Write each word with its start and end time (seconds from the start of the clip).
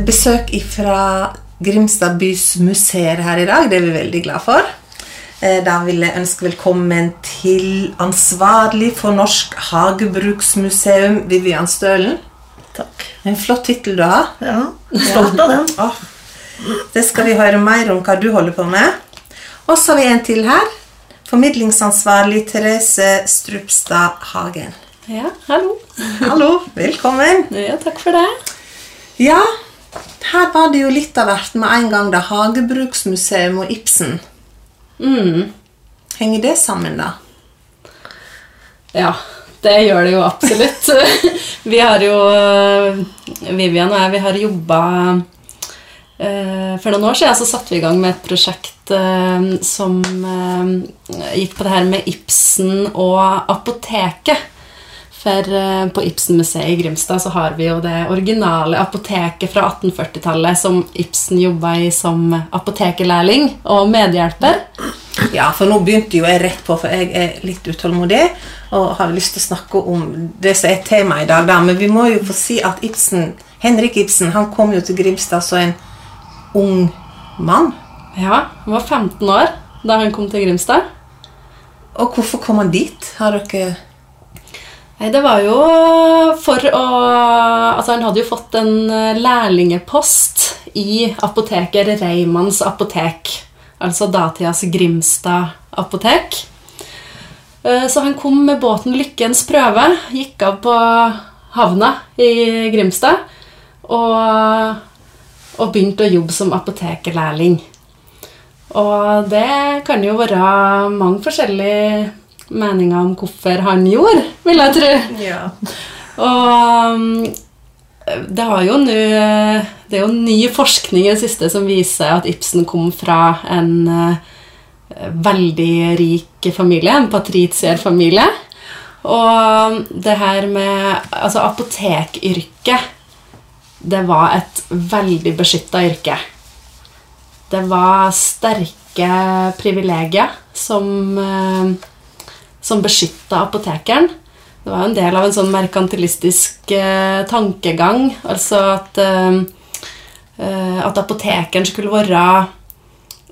besøk 0.00 0.52
fra 0.72 1.32
Grimstad 1.62 2.18
bys 2.18 2.56
museer 2.62 3.20
her 3.22 3.42
i 3.42 3.46
dag. 3.48 3.68
Det 3.70 3.78
er 3.78 3.86
vi 3.86 3.94
veldig 3.94 4.22
glad 4.24 4.42
for. 4.44 4.66
Eh, 5.42 5.58
da 5.64 5.80
vil 5.86 6.02
jeg 6.04 6.16
ønske 6.18 6.46
velkommen 6.46 7.12
til 7.26 7.92
ansvarlig 8.02 8.92
for 8.98 9.14
Norsk 9.14 9.54
hagebruksmuseum, 9.70 11.24
Vivian 11.30 11.66
Stølen. 11.66 12.20
Takk. 12.76 13.06
En 13.28 13.36
flott 13.36 13.64
tittel 13.66 13.98
du 13.98 14.04
har. 14.06 14.32
Ja, 14.40 14.60
stolt 14.90 15.40
av 15.40 15.50
den. 15.50 15.66
Ja. 15.76 15.90
det 16.94 17.02
skal 17.08 17.26
vi 17.26 17.34
høre 17.38 17.58
mer 17.58 17.90
om 17.92 18.00
hva 18.06 18.16
du 18.20 18.30
holder 18.32 18.54
på 18.56 18.64
med. 18.70 19.00
Og 19.66 19.76
så 19.78 19.92
har 19.92 20.00
vi 20.00 20.06
en 20.12 20.22
til 20.24 20.46
her. 20.46 20.70
Formidlingsansvarlig 21.28 22.44
Therese 22.50 23.26
Strupstad 23.30 24.22
Hagen. 24.32 24.72
Ja, 25.10 25.32
hallo. 25.48 25.76
Hallo, 26.20 26.50
velkommen. 26.76 27.48
Ja, 27.50 27.76
takk 27.82 27.98
for 27.98 28.14
det. 28.14 28.26
Ja, 29.18 29.40
her 30.32 30.52
var 30.54 30.70
det 30.72 30.84
jo 30.84 30.92
litt 30.92 31.18
av 31.20 31.28
hvert 31.28 31.56
med 31.60 31.68
en 31.68 31.90
gang. 31.92 32.10
da 32.12 32.22
Hagebruksmuseum 32.24 33.58
og 33.64 33.72
Ibsen. 33.72 34.20
Mm. 34.98 35.52
Henger 36.18 36.42
det 36.42 36.56
sammen, 36.60 36.96
da? 37.00 37.12
Ja, 38.92 39.14
det 39.64 39.76
gjør 39.86 40.06
det 40.06 40.14
jo 40.14 40.22
absolutt. 40.24 40.88
Vi 41.72 41.80
har 41.80 42.02
jo 42.02 42.16
Vivian 43.52 43.92
og 43.92 43.98
jeg, 44.00 44.10
vi 44.10 44.20
har 44.24 44.38
jobba 44.38 44.78
For 46.82 46.88
noen 46.90 47.06
år 47.06 47.18
siden 47.18 47.36
så 47.38 47.46
satte 47.46 47.70
vi 47.70 47.78
i 47.78 47.82
gang 47.84 48.00
med 48.02 48.12
et 48.12 48.24
prosjekt 48.26 48.90
eh, 48.94 49.46
som 49.62 50.00
eh, 50.02 50.72
gikk 51.38 51.54
på 51.56 51.66
det 51.66 51.72
her 51.72 51.86
med 51.88 52.10
Ibsen 52.10 52.90
og 52.92 53.22
apoteket. 53.50 54.51
For 55.22 55.54
eh, 55.54 55.88
på 55.94 56.02
Ibsen-museet 56.02 56.68
i 56.68 56.76
Grimstad 56.76 57.22
så 57.22 57.30
har 57.30 57.54
vi 57.54 57.68
jo 57.68 57.76
det 57.80 58.08
originale 58.10 58.80
apoteket 58.82 59.52
fra 59.52 59.68
1840-tallet 59.68 60.58
som 60.58 60.80
Ibsen 60.98 61.38
jobba 61.38 61.76
i 61.78 61.92
som 61.94 62.32
apotekerlærling 62.34 63.48
og 63.62 63.90
medhjelper. 63.92 64.64
Ja, 65.32 65.52
for 65.54 65.70
nå 65.70 65.78
begynte 65.84 66.18
jo 66.18 66.26
jeg 66.26 66.40
rett 66.42 66.64
på, 66.66 66.74
for 66.80 66.90
jeg 66.90 67.12
er 67.14 67.38
litt 67.46 67.68
utålmodig 67.68 68.22
og 68.74 68.96
har 68.98 69.12
lyst 69.14 69.36
til 69.36 69.44
å 69.44 69.46
snakke 69.50 69.84
om 69.92 70.02
det 70.42 70.56
som 70.58 70.72
er 70.72 70.82
temaet 70.88 71.28
i 71.28 71.30
dag. 71.30 71.46
da, 71.46 71.60
Men 71.60 71.78
vi 71.78 71.90
må 71.92 72.08
jo 72.10 72.24
få 72.26 72.34
si 72.34 72.58
at 72.64 72.82
Ibsen, 72.82 73.36
Henrik 73.62 74.00
Ibsen 74.02 74.32
han 74.34 74.50
kom 74.50 74.72
jo 74.74 74.80
til 74.82 74.98
Grimstad 74.98 75.44
som 75.46 75.58
en 75.60 75.74
ung 76.58 76.90
mann. 77.38 77.70
Ja, 78.18 78.48
han 78.64 78.74
var 78.74 78.82
15 78.88 79.22
år 79.28 79.54
da 79.86 80.00
han 80.02 80.10
kom 80.10 80.26
til 80.30 80.48
Grimstad. 80.48 80.90
Og 81.94 82.16
hvorfor 82.16 82.42
kom 82.42 82.58
han 82.58 82.74
dit? 82.74 83.14
Har 83.20 83.36
dere 83.36 83.76
det 85.10 85.22
var 85.24 85.40
jo 85.42 85.56
for 86.42 86.62
å 86.70 86.82
Altså, 87.72 87.94
han 87.96 88.04
hadde 88.04 88.20
jo 88.20 88.28
fått 88.28 88.54
en 88.60 88.90
eh, 88.92 89.18
lærlingepost 89.18 90.44
i 90.78 91.08
apoteker 91.24 91.88
Reimanns 91.98 92.60
apotek. 92.62 93.30
Altså 93.82 94.06
datidas 94.12 94.62
Grimstad 94.70 95.56
apotek. 95.80 96.36
Eh, 97.64 97.88
Så 97.88 98.04
han 98.04 98.14
kom 98.14 98.44
med 98.46 98.60
båten 98.60 98.94
Lykkens 98.94 99.42
prøve, 99.48 99.88
gikk 100.12 100.42
av 100.46 100.60
på 100.62 100.76
havna 101.56 101.94
i 102.20 102.70
Grimstad 102.72 103.24
og, 103.88 104.76
og 105.58 105.72
begynte 105.72 106.06
å 106.06 106.12
jobbe 106.12 106.32
som 106.32 106.52
apotekerlærling. 106.56 107.58
Og 108.78 109.28
det 109.28 109.82
kan 109.84 110.04
jo 110.04 110.14
være 110.16 110.88
mange 110.94 111.20
forskjellige 111.24 112.12
meninger 112.52 113.00
om 113.00 113.12
hvorfor 113.18 113.64
han 113.66 113.84
gjorde, 113.88 114.22
vil 114.44 114.62
jeg 114.62 114.76
tro. 114.76 114.92
Ja. 115.22 115.40
Og 116.22 116.98
um, 116.98 117.24
det, 118.04 118.42
har 118.42 118.62
jo 118.66 118.78
nu, 118.82 118.92
det 119.88 119.98
er 119.98 120.04
jo 120.04 120.12
ny 120.12 120.38
forskning 120.52 121.06
i 121.06 121.12
det 121.12 121.20
siste 121.22 121.50
som 121.52 121.66
viser 121.68 122.18
at 122.18 122.28
Ibsen 122.28 122.66
kom 122.68 122.90
fra 122.94 123.38
en 123.52 123.74
eh, 123.88 124.16
veldig 125.12 125.74
rik 126.00 126.50
familie, 126.56 126.94
en 126.96 127.10
patricierfamilie. 127.12 128.26
Og 129.02 129.78
det 129.90 130.18
her 130.18 130.46
med 130.50 131.08
altså 131.10 131.42
apotekyrket, 131.46 132.90
det 133.82 134.02
var 134.06 134.36
et 134.36 134.62
veldig 134.70 135.34
beskytta 135.38 135.82
yrke. 135.88 136.18
Det 137.50 137.62
var 137.68 138.12
sterke 138.14 139.08
privilegier 139.58 140.30
som, 140.54 141.18
eh, 141.18 141.72
som 142.60 142.82
beskytta 142.82 143.42
apotekeren. 143.46 144.10
Det 144.62 144.70
var 144.70 144.84
jo 144.84 144.88
en 144.92 144.94
del 144.94 145.16
av 145.18 145.24
en 145.26 145.34
sånn 145.34 145.50
merkantilistisk 145.50 146.70
eh, 146.76 147.24
tankegang. 147.26 148.12
Altså 148.30 148.60
at, 148.76 148.98
eh, 149.02 149.40
eh, 150.38 150.78
at 150.86 151.00
apotekeren 151.02 151.66
skulle 151.66 151.90
være 151.90 152.22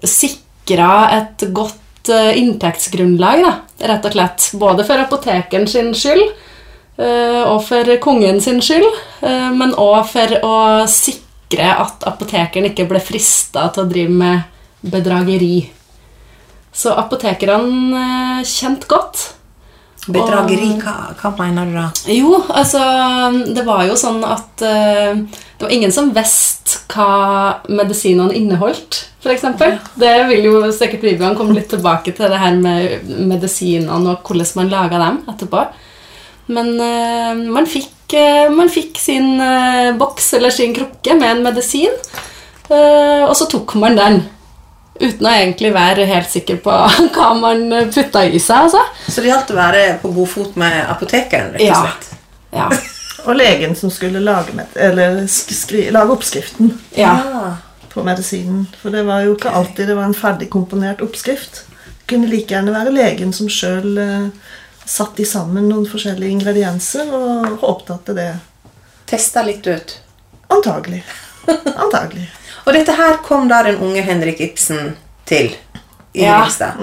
sikra 0.02 0.90
et 1.20 1.46
godt 1.54 2.10
eh, 2.10 2.34
inntektsgrunnlag, 2.42 3.44
da, 3.46 3.54
rett 3.92 4.10
og 4.10 4.16
slett. 4.16 4.50
Både 4.58 4.86
for 4.88 5.06
apotekeren 5.06 5.70
sin 5.70 5.94
skyld 5.94 6.26
eh, 6.26 7.42
og 7.44 7.62
for 7.68 7.94
kongen 8.02 8.42
sin 8.42 8.58
skyld, 8.64 8.90
eh, 9.22 9.50
men 9.54 9.78
òg 9.78 10.02
for 10.10 10.38
å 10.42 10.54
sikre 10.90 11.70
at 11.78 12.10
apotekeren 12.10 12.72
ikke 12.72 12.90
ble 12.90 12.98
frista 13.02 13.68
til 13.70 13.86
å 13.86 13.90
drive 13.90 14.18
med 14.18 14.90
bedrageri. 14.90 15.68
Så 16.74 16.90
apotekerne 16.98 18.42
kjente 18.46 18.90
godt 18.90 19.28
Bedrageri, 20.08 20.70
hva, 20.80 21.12
hva 21.18 21.30
mener 21.36 21.68
du 21.68 21.74
da? 21.76 21.86
jo, 22.08 22.38
altså 22.48 22.80
Det 23.52 23.64
var 23.66 23.84
jo 23.84 23.98
sånn 24.00 24.22
at 24.24 24.64
uh, 24.64 25.12
det 25.20 25.66
var 25.66 25.74
ingen 25.74 25.92
som 25.92 26.08
visste 26.16 26.78
hva 26.90 27.60
medisinene 27.68 28.32
inneholdt, 28.38 29.02
f.eks. 29.20 29.44
Det 30.00 30.14
vil 30.30 30.46
jo 30.48 30.62
sikkert 30.72 31.04
Vivian 31.04 31.36
komme 31.36 31.52
litt 31.58 31.68
tilbake 31.72 32.14
til, 32.16 32.30
det 32.32 32.40
her 32.40 32.56
med 32.56 33.10
medisinene 33.28 34.14
og 34.14 34.24
hvordan 34.24 34.56
man 34.56 34.72
laga 34.72 35.02
dem 35.02 35.20
etterpå. 35.34 35.66
Men 36.56 36.72
uh, 36.80 37.44
man, 37.52 37.68
fikk, 37.68 38.16
uh, 38.16 38.48
man 38.56 38.72
fikk 38.72 38.96
sin 39.02 39.36
boks 40.00 40.32
eller 40.40 40.54
sin 40.54 40.72
krukke 40.76 41.18
med 41.20 41.36
en 41.36 41.46
medisin, 41.50 41.92
og 42.70 43.32
så 43.34 43.48
tok 43.50 43.74
man 43.82 43.96
den. 43.98 44.20
Uten 45.00 45.26
å 45.26 45.30
egentlig 45.32 45.70
være 45.74 46.04
helt 46.10 46.28
sikker 46.30 46.58
på 46.64 46.70
hva 47.16 47.28
man 47.40 47.66
putta 47.94 48.24
i 48.28 48.38
seg. 48.38 48.66
altså. 48.66 48.82
Så 49.08 49.20
det 49.24 49.30
gjaldt 49.32 49.50
å 49.54 49.58
være 49.58 49.84
på 50.02 50.10
god 50.12 50.28
fot 50.28 50.56
med 50.60 50.76
apotekeren, 50.92 51.54
rett 51.56 51.62
og 51.62 51.66
Ja. 51.66 51.82
slett? 51.86 52.10
Ja. 52.52 52.70
Og 53.28 53.34
legen 53.36 53.74
som 53.76 53.90
skulle 53.92 54.20
lage, 54.24 54.54
med, 54.56 54.70
eller 54.80 55.18
sk- 55.28 55.52
skri, 55.52 55.82
lage 55.92 56.14
oppskriften 56.14 56.70
ja. 56.96 57.12
på 57.92 58.00
medisinen. 58.06 58.62
For 58.80 58.88
det 58.94 59.02
var 59.04 59.26
jo 59.26 59.34
ikke 59.36 59.52
alltid 59.58 59.90
det 59.92 59.96
var 59.98 60.06
en 60.08 60.16
ferdigkomponert 60.16 61.02
oppskrift. 61.04 61.64
Det 61.98 62.06
kunne 62.14 62.30
like 62.32 62.48
gjerne 62.54 62.72
være 62.72 62.94
legen 62.96 63.34
som 63.36 63.50
sjøl 63.52 63.98
eh, 64.00 64.54
satte 64.88 65.26
sammen 65.28 65.68
noen 65.68 65.84
forskjellige 65.86 66.32
ingredienser 66.38 67.12
og 67.12 67.58
håpte 67.60 67.98
at 67.98 68.08
det 68.16 68.30
Testa 69.10 69.42
litt 69.44 69.66
ut. 69.68 69.92
Antagelig. 70.56 71.02
Antagelig. 71.84 72.24
Og 72.70 72.76
dette 72.78 72.94
her 72.94 73.16
kom 73.26 73.48
da 73.50 73.64
den 73.66 73.80
unge 73.82 74.02
Henrik 74.06 74.38
Ibsen 74.44 74.92
til 75.26 75.48
i 76.14 76.22
Ja. 76.22 76.36
Grimstad. 76.44 76.78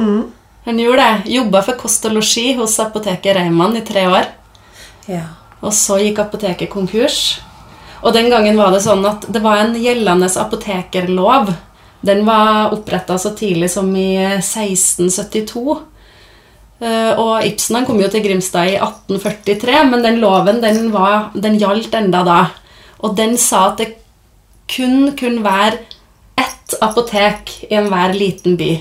Han 0.68 0.80
gjorde 0.82 1.00
det. 1.00 1.32
Jobba 1.32 1.62
for 1.64 1.78
kost 1.80 2.04
og 2.06 2.12
losji 2.18 2.58
hos 2.58 2.74
apoteket 2.84 3.38
Reimann 3.38 3.78
i 3.80 3.82
tre 3.88 4.04
år. 4.12 4.26
Ja. 5.08 5.22
Og 5.64 5.72
så 5.72 5.96
gikk 6.02 6.20
apoteket 6.20 6.70
konkurs. 6.70 7.40
Og 8.04 8.12
den 8.14 8.28
gangen 8.30 8.58
var 8.60 8.72
det 8.76 8.82
sånn 8.84 9.06
at 9.08 9.32
det 9.32 9.42
var 9.42 9.62
en 9.64 9.74
gjeldende 9.80 10.28
apotekerlov. 10.28 11.54
Den 12.04 12.26
var 12.28 12.74
oppretta 12.76 13.16
så 13.18 13.32
tidlig 13.36 13.70
som 13.72 13.88
i 13.96 14.18
1672. 14.42 15.78
Eh, 16.82 17.14
Og 17.18 17.46
Ibsen 17.46 17.76
han 17.80 17.86
kom 17.86 18.02
jo 18.02 18.10
til 18.12 18.22
Grimstad 18.28 18.68
i 18.74 18.76
1843, 18.76 19.86
men 19.90 20.04
den 20.04 20.20
loven 20.20 20.60
den, 20.62 20.92
var, 20.92 21.32
den 21.34 21.58
gjaldt 21.58 21.96
enda 21.96 22.24
da. 22.28 22.42
Og 23.00 23.16
den 23.16 23.38
sa 23.38 23.70
at 23.72 23.78
det 23.78 23.96
kun 24.68 25.14
kunne 25.18 25.44
være 25.46 25.80
ett 26.38 26.76
apotek 26.84 27.54
i 27.70 27.74
enhver 27.80 28.14
liten 28.14 28.58
by. 28.60 28.74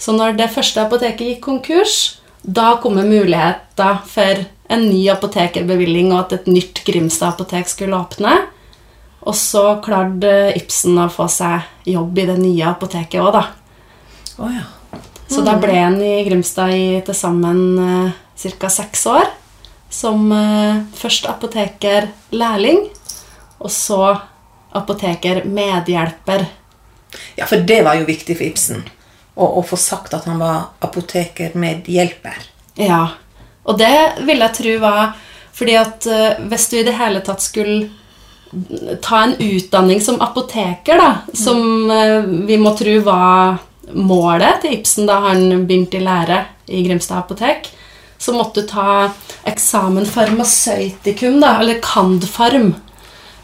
Så 0.00 0.14
når 0.16 0.38
det 0.38 0.52
første 0.54 0.80
apoteket 0.80 1.26
gikk 1.26 1.42
konkurs, 1.44 1.98
da 2.42 2.78
kom 2.80 2.96
muligheten 2.96 3.70
muligheter 3.80 3.98
for 4.06 4.44
en 4.70 4.86
ny 4.88 5.08
apotekerbevilling 5.10 6.12
og 6.12 6.26
at 6.26 6.32
et 6.38 6.46
nytt 6.46 6.82
Grimstad 6.86 7.34
apotek 7.34 7.68
skulle 7.68 7.96
åpne. 7.96 8.36
Og 9.20 9.34
så 9.36 9.80
klarte 9.84 10.52
Ibsen 10.56 10.96
å 10.98 11.10
få 11.12 11.26
seg 11.28 11.66
jobb 11.84 12.18
i 12.18 12.26
det 12.30 12.38
nye 12.40 12.70
apoteket 12.70 13.20
òg, 13.20 13.34
da. 13.34 13.42
Oh, 14.40 14.48
ja. 14.48 14.64
Så 15.30 15.44
da 15.46 15.58
ble 15.60 15.74
han 15.76 16.00
i 16.02 16.24
Grimstad 16.26 16.72
i 16.72 16.86
til 17.04 17.14
sammen 17.14 17.60
eh, 17.78 18.16
ca. 18.58 18.70
seks 18.72 19.04
år. 19.10 19.28
Som 19.90 20.30
eh, 20.32 20.80
først 20.96 21.28
apotekerlærling, 21.28 22.86
og 23.60 23.70
så 23.74 24.16
apotekermedhjelper. 24.72 26.46
ja, 27.36 27.46
for 27.46 27.56
det 27.56 27.82
var 27.82 27.98
jo 27.98 28.08
viktig 28.08 28.36
for 28.36 28.46
Ibsen. 28.46 28.84
Å, 29.40 29.62
få 29.64 29.76
sagt 29.80 30.14
at 30.14 30.26
han 30.28 30.38
var 30.42 30.74
apotekermedhjelper. 30.84 32.44
Ja, 32.80 33.06
og 33.64 33.78
det 33.78 34.24
vil 34.26 34.42
jeg 34.42 34.56
tro 34.56 34.76
var 34.82 35.16
fordi 35.60 35.74
at 35.76 36.06
eh, 36.08 36.38
hvis 36.48 36.68
du 36.70 36.78
i 36.78 36.84
det 36.86 36.96
hele 36.96 37.20
tatt 37.24 37.42
skulle 37.44 37.90
ta 39.02 39.22
en 39.22 39.34
utdanning 39.38 40.00
som 40.00 40.20
apoteker, 40.22 40.96
da, 40.96 41.10
som 41.36 41.90
eh, 41.90 42.22
vi 42.48 42.56
må 42.58 42.72
tro 42.78 42.94
var 43.04 43.58
målet 43.92 44.62
til 44.62 44.78
Ibsen 44.78 45.08
da 45.10 45.18
han 45.26 45.66
begynte 45.66 45.98
i 45.98 46.04
lære 46.04 46.44
i 46.70 46.82
Grimstad 46.86 47.24
apotek, 47.24 47.68
så 48.20 48.34
måtte 48.36 48.62
du 48.62 48.70
ta 48.70 49.10
eksamen 49.48 50.06
farmasøytikum, 50.06 51.40
da, 51.40 51.56
eller 51.60 51.80
cand.farm. 51.84 52.74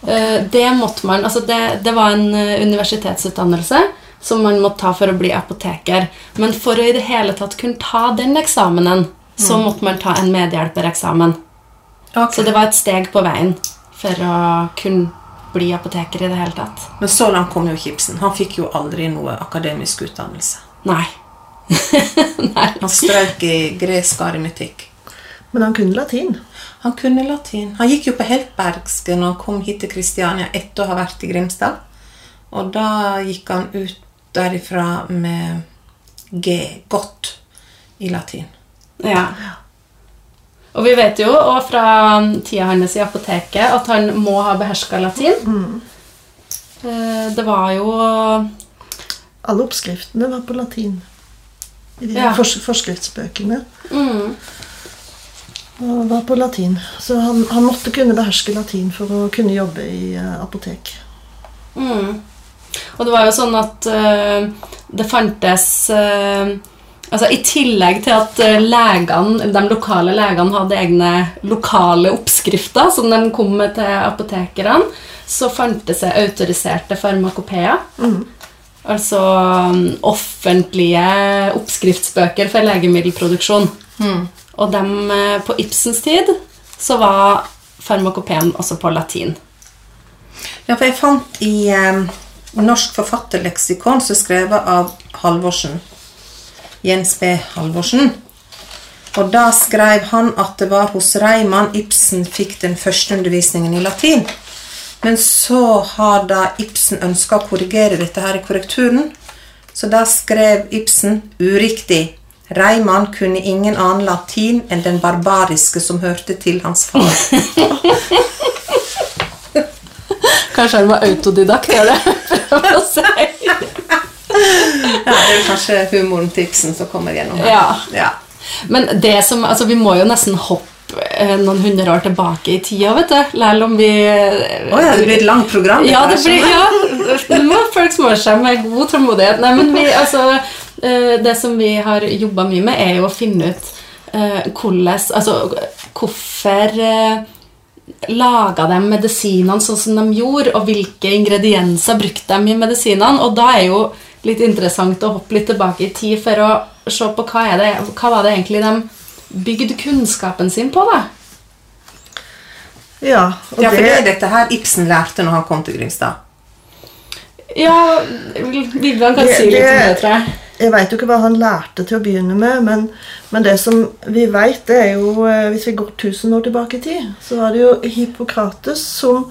Eh, 0.06 0.43
Det 0.50 0.70
måtte 0.79 1.06
man, 1.06 1.25
altså 1.25 1.41
det, 1.41 1.81
det 1.82 1.93
var 1.93 2.11
en 2.11 2.35
eh, 2.35 2.62
universitetsutdannelse 2.62 3.82
som 4.20 4.43
man 4.43 4.61
måtte 4.61 4.81
ta 4.81 4.93
for 4.94 5.11
å 5.11 5.19
bli 5.19 5.32
apoteker. 5.35 6.08
Men 6.41 6.53
for 6.53 6.79
å 6.79 6.87
i 6.87 6.94
det 6.97 7.05
hele 7.06 7.35
tatt 7.37 7.56
kunne 7.56 7.79
ta 7.82 8.11
den 8.17 8.37
eksamenen, 8.37 9.06
så 9.37 9.58
måtte 9.61 9.85
man 9.85 9.99
ta 10.00 10.14
en 10.17 10.32
medhjelpereksamen. 10.32 11.35
Okay. 12.11 12.32
Så 12.32 12.43
det 12.43 12.55
var 12.56 12.70
et 12.70 12.75
steg 12.75 13.11
på 13.12 13.20
veien 13.23 13.53
for 13.97 14.23
å 14.25 14.38
kunne 14.81 15.11
bli 15.53 15.69
apoteker 15.76 16.23
i 16.25 16.31
det 16.32 16.38
hele 16.41 16.56
tatt. 16.56 16.81
Men 17.00 17.09
så 17.09 17.29
langt 17.31 17.52
kom 17.52 17.69
jo 17.69 17.76
Kipsen. 17.76 18.19
Han 18.19 18.35
fikk 18.37 18.59
jo 18.59 18.70
aldri 18.73 19.09
noe 19.12 19.37
akademisk 19.41 20.02
utdannelse. 20.09 20.64
Nei. 20.88 21.05
Nei. 22.56 22.69
Han 22.81 22.93
strøk 22.93 23.43
i 23.44 23.56
gresk 23.81 24.20
aritmetikk. 24.25 24.88
Men 25.52 25.69
han 25.69 25.76
kunne 25.76 25.97
latin. 25.97 26.37
Han 26.87 26.93
kunne 26.94 27.25
latin. 27.27 27.73
Han 27.81 27.88
gikk 27.91 28.05
jo 28.06 28.12
på 28.15 28.23
Heltbergsken 28.29 29.19
når 29.19 29.33
han 29.33 29.38
kom 29.43 29.56
hit 29.67 29.81
til 29.83 29.91
Kristiania 29.91 30.47
etter 30.55 30.85
å 30.85 30.93
ha 30.93 30.99
vært 31.00 31.25
i 31.27 31.31
Grimstad. 31.33 31.81
Og 32.55 32.69
da 32.77 33.19
gikk 33.27 33.50
han 33.50 33.65
ut 33.75 33.97
derifra 34.37 34.85
med 35.11 35.65
G 36.31 36.55
godt 36.93 37.33
i 37.99 38.12
latin. 38.12 38.47
Ja. 39.03 39.25
Og 40.77 40.85
vi 40.87 40.93
vet 40.94 41.19
jo 41.25 41.33
og 41.35 41.59
fra 41.67 41.83
tida 42.47 42.69
hans 42.71 42.94
i 42.94 43.03
apoteket 43.03 43.67
at 43.67 43.91
han 43.91 44.12
må 44.23 44.37
ha 44.47 44.55
beherska 44.61 45.00
latin. 45.03 45.43
Mm. 45.43 45.83
Det 47.35 47.43
var 47.50 47.71
jo 47.75 47.91
Alle 49.47 49.62
oppskriftene 49.62 50.31
var 50.31 50.47
på 50.47 50.55
latin. 50.55 51.00
I 52.00 52.06
de 52.06 52.15
Ja. 52.21 52.33
forskriftsbøkene 52.37 53.65
mm, 53.91 54.37
og 55.78 56.06
var 56.08 56.23
på 56.28 56.37
latin. 56.38 56.78
Så 57.00 57.19
han, 57.20 57.44
han 57.50 57.67
måtte 57.67 57.93
kunne 57.94 58.17
beherske 58.17 58.55
latin 58.56 58.88
for 58.94 59.12
å 59.12 59.26
kunne 59.32 59.56
jobbe 59.56 59.84
i 59.84 60.14
eh, 60.17 60.38
apotek. 60.40 60.94
mm. 61.75 62.17
Og 62.99 63.06
det 63.06 63.12
var 63.12 63.25
jo 63.25 63.32
sånn 63.32 63.55
at 63.56 63.87
uh, 63.88 64.73
det 64.93 65.05
fantes 65.08 65.67
uh, 65.88 66.50
Altså 67.06 67.28
I 67.32 67.38
tillegg 67.46 68.02
til 68.05 68.12
at 68.12 68.40
legene, 68.61 69.46
de 69.55 69.61
lokale 69.70 70.12
legene 70.12 70.52
hadde 70.52 70.76
egne 70.76 71.12
lokale 71.46 72.11
oppskrifter 72.12 72.90
som 72.93 73.06
de 73.08 73.20
kom 73.32 73.52
med 73.56 73.76
til 73.76 73.87
apotekerne, 73.87 74.90
så 75.23 75.46
fantes 75.55 76.02
det 76.02 76.11
autoriserte 76.19 76.99
farmakopeer. 76.99 77.78
Altså 78.90 79.23
um, 79.23 79.78
offentlige 80.11 81.06
oppskriftsbøker 81.55 82.50
for 82.50 82.67
legemiddelproduksjon. 82.67 83.70
Og 84.56 84.73
dem, 84.73 85.11
eh, 85.11 85.41
på 85.43 85.55
Ibsens 85.58 86.00
tid 86.03 86.32
så 86.79 86.97
var 86.97 87.49
farmakopeen 87.79 88.53
også 88.56 88.76
på 88.76 88.91
latin. 88.91 89.37
Ja, 90.67 90.75
for 90.76 90.85
jeg 90.85 90.99
fant 90.99 91.41
i 91.44 91.69
eh, 91.69 92.05
Norsk 92.56 92.94
forfatterleksikon 92.97 94.00
som 94.00 94.14
er 94.14 94.20
skrevet 94.20 94.70
av 94.76 94.94
Halvorsen. 95.23 95.81
Jens 96.87 97.17
B. 97.20 97.37
Halvorsen. 97.55 98.12
Og 99.17 99.31
da 99.32 99.49
skrev 99.53 100.08
han 100.11 100.32
at 100.37 100.59
det 100.61 100.69
var 100.70 100.91
hos 100.93 101.14
Reimann 101.20 101.73
Ibsen 101.76 102.26
fikk 102.29 102.59
den 102.61 102.76
første 102.76 103.17
undervisningen 103.17 103.75
i 103.75 103.85
latin. 103.85 104.26
Men 105.02 105.17
så 105.20 105.81
har 105.81 106.26
da 106.29 106.50
Ibsen 106.61 107.00
ønska 107.05 107.38
å 107.38 107.47
korrigere 107.49 107.99
dette 108.00 108.20
her 108.20 108.37
i 108.38 108.44
korrekturen. 108.44 109.12
Så 109.73 109.88
da 109.93 110.05
skrev 110.09 110.67
Ibsen 110.75 111.23
uriktig. 111.41 112.16
Reimann 112.49 113.07
kunne 113.15 113.39
ingen 113.39 113.77
annen 113.77 114.05
latin 114.07 114.63
enn 114.71 114.83
den 114.85 115.01
barbariske 115.03 115.81
som 115.83 115.99
hørte 116.01 116.35
til 116.39 116.61
hans 116.65 116.87
far. 116.91 117.11
Kanskje 120.57 120.79
han 120.79 120.89
var 120.89 121.05
autodidakt, 121.05 121.69
er 121.69 121.85
det? 121.91 121.99
prøver 122.49 122.79
å 122.79 122.85
si. 122.85 123.03
Ja, 123.47 123.57
det 125.07 125.35
er 125.35 125.43
kanskje 125.47 125.83
humoren 125.93 126.31
til 126.33 126.47
Ibsen 126.47 126.75
som 126.77 126.89
kommer 126.91 127.17
gjennom 127.17 127.39
her. 127.41 127.51
Ja. 127.51 127.67
ja. 127.95 128.09
Men 128.73 128.89
det 129.03 129.19
som, 129.27 129.45
altså, 129.45 129.67
vi 129.69 129.77
må 129.79 129.95
jo 129.99 130.07
nesten 130.09 130.37
hoppe 130.39 131.01
eh, 131.11 131.37
noen 131.41 131.63
hundre 131.65 131.93
år 131.93 132.05
tilbake 132.07 132.57
i 132.57 132.59
tida, 132.65 132.95
vet 132.99 133.13
du. 133.13 133.39
Selv 133.39 133.69
om 133.69 133.77
vi 133.79 133.91
oh, 134.07 134.81
ja, 134.83 134.95
det 134.97 135.07
blir 135.07 135.17
et 135.19 135.27
langt 135.29 135.51
program. 135.53 135.87
Ja, 135.89 136.05
det 136.11 136.21
blir, 136.25 136.45
ja, 136.45 136.67
nå 137.33 137.43
må 137.49 137.63
folk 137.75 137.97
smøre 137.97 138.21
seg 138.21 138.41
med 138.45 138.65
god 138.67 138.93
tålmodighet. 138.93 139.43
Nei, 139.45 139.55
men 139.61 139.75
vi, 139.77 139.87
altså, 139.93 140.29
det 141.23 141.34
som 141.40 141.56
vi 141.58 141.76
har 141.81 142.05
jobba 142.05 142.44
mye 142.49 142.62
med, 142.62 142.81
er 142.81 142.99
jo 142.99 143.06
å 143.08 143.12
finne 143.12 143.52
ut 143.52 143.70
eh, 144.12 144.43
hvordan 144.52 144.88
Altså 145.17 145.37
hvorfor 145.96 146.81
eh, 146.84 147.23
laga 148.12 148.67
de 148.67 148.81
medisinene 148.82 149.62
sånn 149.62 149.78
som 149.78 150.00
de 150.00 150.19
gjorde, 150.19 150.52
og 150.58 150.67
hvilke 150.67 151.12
ingredienser 151.14 151.99
brukte 152.00 152.37
de 152.37 152.52
i 152.52 152.58
medisinene. 152.58 153.23
Og 153.25 153.37
da 153.38 153.52
er 153.56 153.69
jo 153.69 153.81
litt 154.26 154.43
interessant 154.43 155.05
å 155.06 155.14
hoppe 155.19 155.37
litt 155.38 155.46
tilbake 155.50 155.87
i 155.87 155.93
tid 155.94 156.20
for 156.23 156.43
å 156.43 156.50
se 156.90 157.06
på 157.14 157.26
hva, 157.31 157.44
er 157.52 157.62
det, 157.62 157.70
hva 157.94 158.11
var 158.17 158.26
det 158.26 158.34
egentlig 158.37 158.62
de 158.64 158.73
bygde 159.46 159.76
kunnskapen 159.78 160.50
sin 160.50 160.70
på, 160.75 160.82
da. 160.90 161.05
Ja, 163.05 163.25
og 163.52 163.62
Ja, 163.62 163.70
for 163.70 163.82
det 163.84 163.93
er 163.93 164.05
dette 164.06 164.28
her 164.32 164.52
Ibsen 164.55 164.88
lærte 164.88 165.23
når 165.23 165.38
han 165.38 165.44
kom 165.49 165.62
til 165.62 165.76
Grimstad. 165.76 166.23
Ja, 167.56 168.00
Vivian 168.34 169.14
kan 169.14 169.26
Det- 169.26 169.37
si 169.37 169.50
litt 169.50 169.61
om 169.61 169.78
det, 169.88 169.99
tror 170.00 170.11
jeg. 170.11 170.34
Jeg 170.56 170.73
veit 170.73 170.93
jo 170.93 170.97
ikke 170.97 171.08
hva 171.11 171.19
han 171.20 171.37
lærte 171.37 171.85
til 171.85 171.99
å 171.99 172.03
begynne 172.05 172.35
med, 172.38 172.62
men, 172.64 172.85
men 173.32 173.44
det 173.44 173.58
som 173.61 173.82
vi 174.08 174.25
veit, 174.32 174.62
det 174.69 174.76
er 174.81 174.93
jo 174.97 175.26
eh, 175.29 175.50
Hvis 175.53 175.67
vi 175.69 175.76
går 175.76 175.91
1000 175.93 176.37
år 176.37 176.44
tilbake 176.47 176.79
i 176.79 176.85
tid, 176.87 177.11
så 177.20 177.40
var 177.40 177.52
det 177.52 177.61
jo 177.61 177.73
Hippokrates 177.85 178.85
som, 179.00 179.26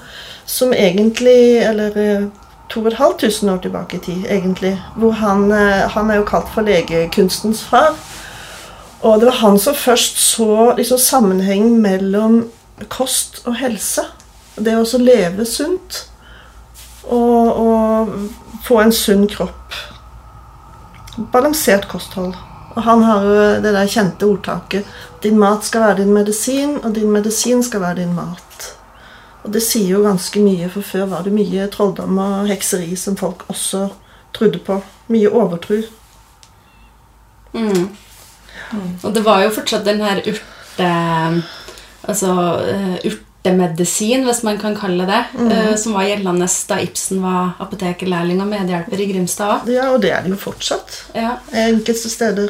som 0.46 0.74
egentlig 0.74 1.64
Eller 1.66 1.98
eh, 1.98 2.28
2500 2.70 3.54
år 3.54 3.58
tilbake 3.62 3.98
i 3.98 4.04
tid, 4.06 4.26
egentlig. 4.30 4.74
Hvor 4.98 5.12
han, 5.12 5.52
eh, 5.52 5.86
han 5.96 6.10
er 6.10 6.22
jo 6.22 6.28
kalt 6.30 6.50
for 6.54 6.66
legekunstens 6.66 7.64
far. 7.64 7.94
Og 9.06 9.20
det 9.20 9.30
var 9.30 9.38
han 9.42 9.60
som 9.62 9.76
først 9.78 10.18
så 10.18 10.74
liksom, 10.78 10.98
sammenheng 10.98 11.76
mellom 11.82 12.40
kost 12.90 13.44
og 13.46 13.56
helse. 13.62 14.02
Det 14.58 14.74
å 14.78 15.02
leve 15.02 15.46
sunt. 15.46 16.02
Og, 17.06 17.54
og 17.54 18.16
få 18.66 18.82
en 18.82 18.96
sunn 18.96 19.28
kropp. 19.30 19.95
Balansert 21.18 21.88
kosthold. 21.88 22.36
Og 22.76 22.84
han 22.84 23.04
har 23.04 23.24
jo 23.24 23.36
det 23.64 23.72
der 23.72 23.88
kjente 23.88 24.28
ordtaket 24.28 24.86
'Din 25.24 25.40
mat 25.40 25.64
skal 25.66 25.82
være 25.82 25.98
din 25.98 26.14
medisin, 26.14 26.78
og 26.84 26.96
din 26.96 27.12
medisin 27.12 27.64
skal 27.64 27.82
være 27.82 27.96
din 27.96 28.18
mat'. 28.20 28.74
Og 29.44 29.54
det 29.54 29.64
sier 29.64 29.90
jo 29.90 30.04
ganske 30.04 30.40
mye, 30.40 30.70
for 30.70 30.82
før 30.82 31.06
var 31.06 31.22
det 31.24 31.34
mye 31.34 31.68
trolldom 31.68 32.18
og 32.18 32.48
hekseri 32.48 32.96
som 32.96 33.18
folk 33.18 33.46
også 33.48 33.90
trodde 34.34 34.60
på. 34.60 34.82
Mye 35.08 35.30
overtro. 35.30 35.82
Mm. 37.54 37.90
Og 39.04 39.16
det 39.16 39.26
var 39.26 39.44
jo 39.44 39.50
fortsatt 39.50 39.86
den 39.86 40.02
her 40.02 40.22
urte... 40.26 41.44
Altså 42.08 42.32
eh, 42.70 43.12
urtemedisin, 43.46 44.24
hvis 44.26 44.44
man 44.44 44.58
kan 44.58 44.76
kalle 44.76 45.06
det, 45.06 45.26
eh, 45.52 45.76
som 45.76 45.94
var 45.94 46.08
gjeldende 46.08 46.48
da 46.68 46.80
Ibsen 46.82 47.22
var 47.22 47.56
apotekerlærling 47.60 48.42
og 48.42 48.48
medhjelper 48.48 49.00
i 49.00 49.12
Grimstad 49.12 49.62
òg. 49.62 49.70
Ja, 49.70 49.92
og 49.94 50.02
det 50.02 50.12
er 50.12 50.22
det 50.24 50.32
jo 50.32 50.36
fortsatt. 50.36 51.06
Ja. 51.16 51.38
Enkelte 51.54 52.10
steder. 52.10 52.50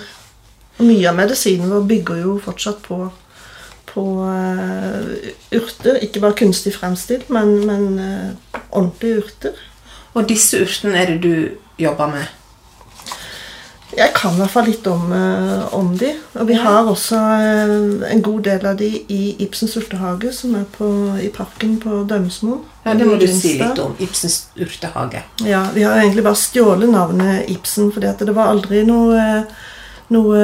Og 0.77 0.85
mye 0.85 1.07
av 1.09 1.15
medisinen 1.15 1.69
vår 1.71 1.85
bygger 1.87 2.21
jo 2.21 2.39
fortsatt 2.43 2.81
på, 2.83 3.11
på 3.91 4.05
uh, 4.23 5.03
urter. 5.55 5.99
Ikke 6.03 6.19
bare 6.19 6.35
kunstig 6.35 6.73
fremstilt, 6.75 7.29
men, 7.29 7.65
men 7.65 7.99
uh, 7.99 8.59
ordentlige 8.71 9.23
urter. 9.23 9.61
Og 10.15 10.27
disse 10.29 10.59
urtene 10.63 10.99
er 10.99 11.13
det 11.13 11.21
du 11.23 11.49
jobber 11.79 12.11
med. 12.11 12.27
Jeg 13.95 14.11
kan 14.15 14.33
i 14.35 14.39
hvert 14.41 14.51
fall 14.51 14.65
litt 14.67 14.87
om, 14.91 15.11
eh, 15.15 15.73
om 15.75 15.93
de. 15.97 16.09
Og 16.39 16.47
vi 16.49 16.57
har 16.59 16.87
også 16.91 17.15
eh, 17.15 18.11
en 18.11 18.21
god 18.21 18.41
del 18.43 18.65
av 18.67 18.75
de 18.79 18.89
i 19.09 19.35
Ibsens 19.45 19.77
urtehage, 19.79 20.33
som 20.35 20.55
er 20.59 20.65
på, 20.77 20.89
i 21.23 21.29
parken 21.33 21.77
på 21.79 22.01
Dømsmoen. 22.09 22.59
Ja, 22.85 22.93
Det 22.93 23.07
må 23.07 23.15
du 23.19 23.27
si 23.27 23.55
litt 23.59 23.79
om. 23.79 23.95
Ibsens 23.99 24.47
urtehage. 24.59 25.23
Ja, 25.45 25.63
Vi 25.73 25.83
har 25.83 26.01
egentlig 26.01 26.23
bare 26.23 26.35
stjålet 26.35 26.89
navnet 26.91 27.49
Ibsen, 27.49 27.91
fordi 27.91 28.11
det 28.19 28.35
var 28.35 28.51
aldri 28.51 28.83
noe, 28.85 29.45
noe 30.09 30.43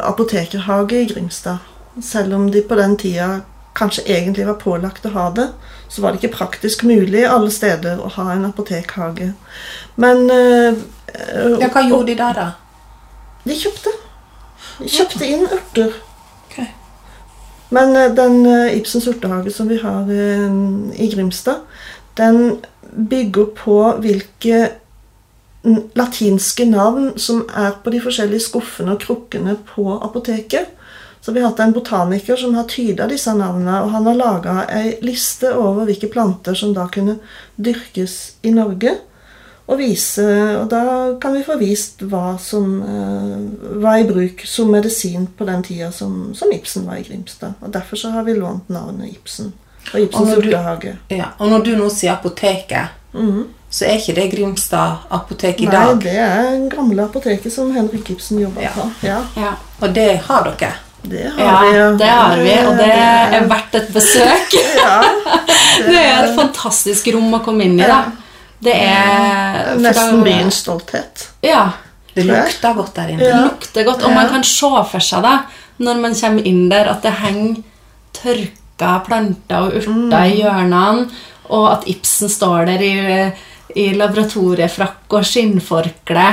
apotekerhage 0.00 1.00
i 1.00 1.08
Grimstad. 1.14 1.58
Selv 2.02 2.34
om 2.34 2.50
de 2.50 2.62
på 2.62 2.76
den 2.78 2.96
tida 2.96 3.40
kanskje 3.74 4.04
egentlig 4.06 4.46
var 4.46 4.60
pålagt 4.60 5.06
å 5.06 5.14
ha 5.14 5.30
det, 5.34 5.48
så 5.88 6.02
var 6.02 6.12
det 6.12 6.20
ikke 6.20 6.36
praktisk 6.36 6.82
mulig 6.84 7.24
alle 7.26 7.50
steder 7.50 8.00
å 8.02 8.08
ha 8.18 8.32
en 8.34 8.44
apotekhage. 8.44 9.32
Men 9.96 10.28
eh, 10.30 10.74
Ja, 11.60 11.68
Hva 11.68 11.82
gjorde 11.88 12.06
de 12.06 12.14
da, 12.14 12.32
da? 12.36 12.50
De 13.50 13.58
kjøpte. 13.58 13.92
De 14.80 14.88
kjøpte 14.88 15.28
inn 15.28 15.44
urter. 15.50 15.98
Men 17.70 17.96
eh, 17.96 18.10
den 18.14 18.44
eh, 18.46 18.76
Ibsens 18.78 19.08
urtehage 19.10 19.52
som 19.54 19.70
vi 19.70 19.78
har 19.82 20.10
eh, 20.10 20.46
i 20.98 21.08
Grimstad, 21.12 21.64
den 22.18 22.58
bygger 22.90 23.52
på 23.54 23.78
hvilke 24.02 24.68
latinske 25.94 26.64
navn 26.64 27.12
som 27.20 27.44
er 27.54 27.74
på 27.84 27.92
de 27.92 28.00
forskjellige 28.02 28.46
skuffene 28.48 28.96
og 28.96 29.02
krukkene 29.04 29.58
på 29.68 29.84
apoteket. 30.00 30.72
Så 31.20 31.34
vi 31.36 31.42
har 31.42 31.52
hatt 31.52 31.60
en 31.60 31.74
botaniker 31.76 32.38
som 32.40 32.54
har 32.56 32.64
tyda 32.68 33.06
disse 33.06 33.32
navnene, 33.36 33.82
og 33.84 33.92
han 33.92 34.08
har 34.08 34.16
laga 34.16 34.54
ei 34.72 34.94
liste 35.04 35.52
over 35.52 35.84
hvilke 35.84 36.08
planter 36.10 36.56
som 36.56 36.72
da 36.74 36.86
kunne 36.90 37.18
dyrkes 37.60 38.16
i 38.42 38.54
Norge. 38.56 38.96
Og, 39.70 39.78
vise, 39.78 40.24
og 40.58 40.64
da 40.72 40.80
kan 41.22 41.34
vi 41.36 41.44
få 41.46 41.54
vist 41.60 42.00
hva 42.10 42.32
som 42.42 42.80
uh, 42.82 43.78
var 43.82 44.00
i 44.02 44.06
bruk 44.08 44.42
som 44.50 44.72
medisin 44.74 45.28
på 45.38 45.46
den 45.46 45.62
tida 45.62 45.92
som, 45.94 46.32
som 46.34 46.50
Ibsen 46.52 46.88
var 46.90 46.98
i 46.98 47.04
Grimstad. 47.06 47.52
Og 47.62 47.70
derfor 47.76 47.96
så 48.00 48.10
har 48.10 48.26
vi 48.26 48.34
lånt 48.34 48.66
navnet 48.68 49.12
Ibsen. 49.14 49.52
Og 49.94 50.00
Ibsens 50.02 50.34
urtehage. 50.40 50.96
Ja, 51.14 51.30
og 51.38 51.48
når 51.52 51.62
du 51.68 51.70
nå 51.78 51.86
sier 51.94 52.16
apoteket, 52.18 52.90
så 53.70 53.86
er 53.86 53.96
ikke 54.00 54.14
det 54.18 54.26
Grimstad 54.34 55.06
apotek 55.14 55.62
i 55.62 55.68
Nei, 55.70 55.72
dag. 55.76 56.00
det 56.02 56.16
er 56.18 56.50
det 56.50 56.70
gamle 56.74 57.04
apoteket 57.06 57.54
som 57.54 57.70
Henrik 57.74 58.10
Ibsen 58.10 58.40
jobba 58.42 58.60
Ja. 58.66 58.72
på. 58.74 58.88
Ja, 59.06 59.20
Ja. 59.38 59.52
Og 59.80 59.94
det 59.94 60.08
har 60.26 60.44
dere. 60.50 60.72
det 61.06 61.30
har 61.36 61.40
ja, 61.40 61.60
vi. 61.92 61.98
det 61.98 62.08
har 62.10 62.36
vi, 62.42 62.56
og 62.66 62.76
det 62.76 62.90
er 62.90 63.46
verdt 63.48 63.74
et 63.74 63.92
besøk. 63.94 64.52
ja, 64.76 64.96
Det 65.86 66.02
er 66.10 66.24
et 66.26 66.34
fantastisk 66.36 67.06
rom 67.14 67.32
å 67.38 67.40
komme 67.44 67.64
inn 67.64 67.78
i, 67.80 67.86
da. 67.86 68.02
Det 68.62 68.74
er 68.76 69.72
for 69.74 69.80
Nesten 69.80 70.18
da- 70.18 70.24
byens 70.24 70.54
stolthet. 70.64 71.28
Ja. 71.42 71.70
Det 72.14 72.24
lukter 72.26 72.74
godt 72.74 72.94
der 72.94 73.08
inne. 73.08 73.18
Det 73.24 73.34
lukter 73.44 73.84
godt, 73.86 74.02
og 74.04 74.10
Ja. 74.10 74.14
man 74.14 74.28
kan 74.28 74.42
se 74.44 74.70
for 74.90 74.98
seg 75.00 75.22
det 75.22 75.38
når 75.78 76.00
man 76.00 76.14
kommer 76.14 76.46
inn 76.46 76.68
der, 76.68 76.90
at 76.90 77.02
det 77.02 77.12
henger 77.12 77.62
tørka 78.12 78.90
planter 79.06 79.62
og 79.62 79.72
urter 79.78 80.24
i 80.26 80.36
hjørnene, 80.42 81.08
og 81.50 81.72
at 81.72 81.86
Ibsen 81.88 82.28
står 82.28 82.66
der 82.66 82.82
i, 82.84 83.32
i 83.76 83.86
laboratoriefrakk 83.94 85.16
og 85.16 85.24
skinnforkle 85.24 86.26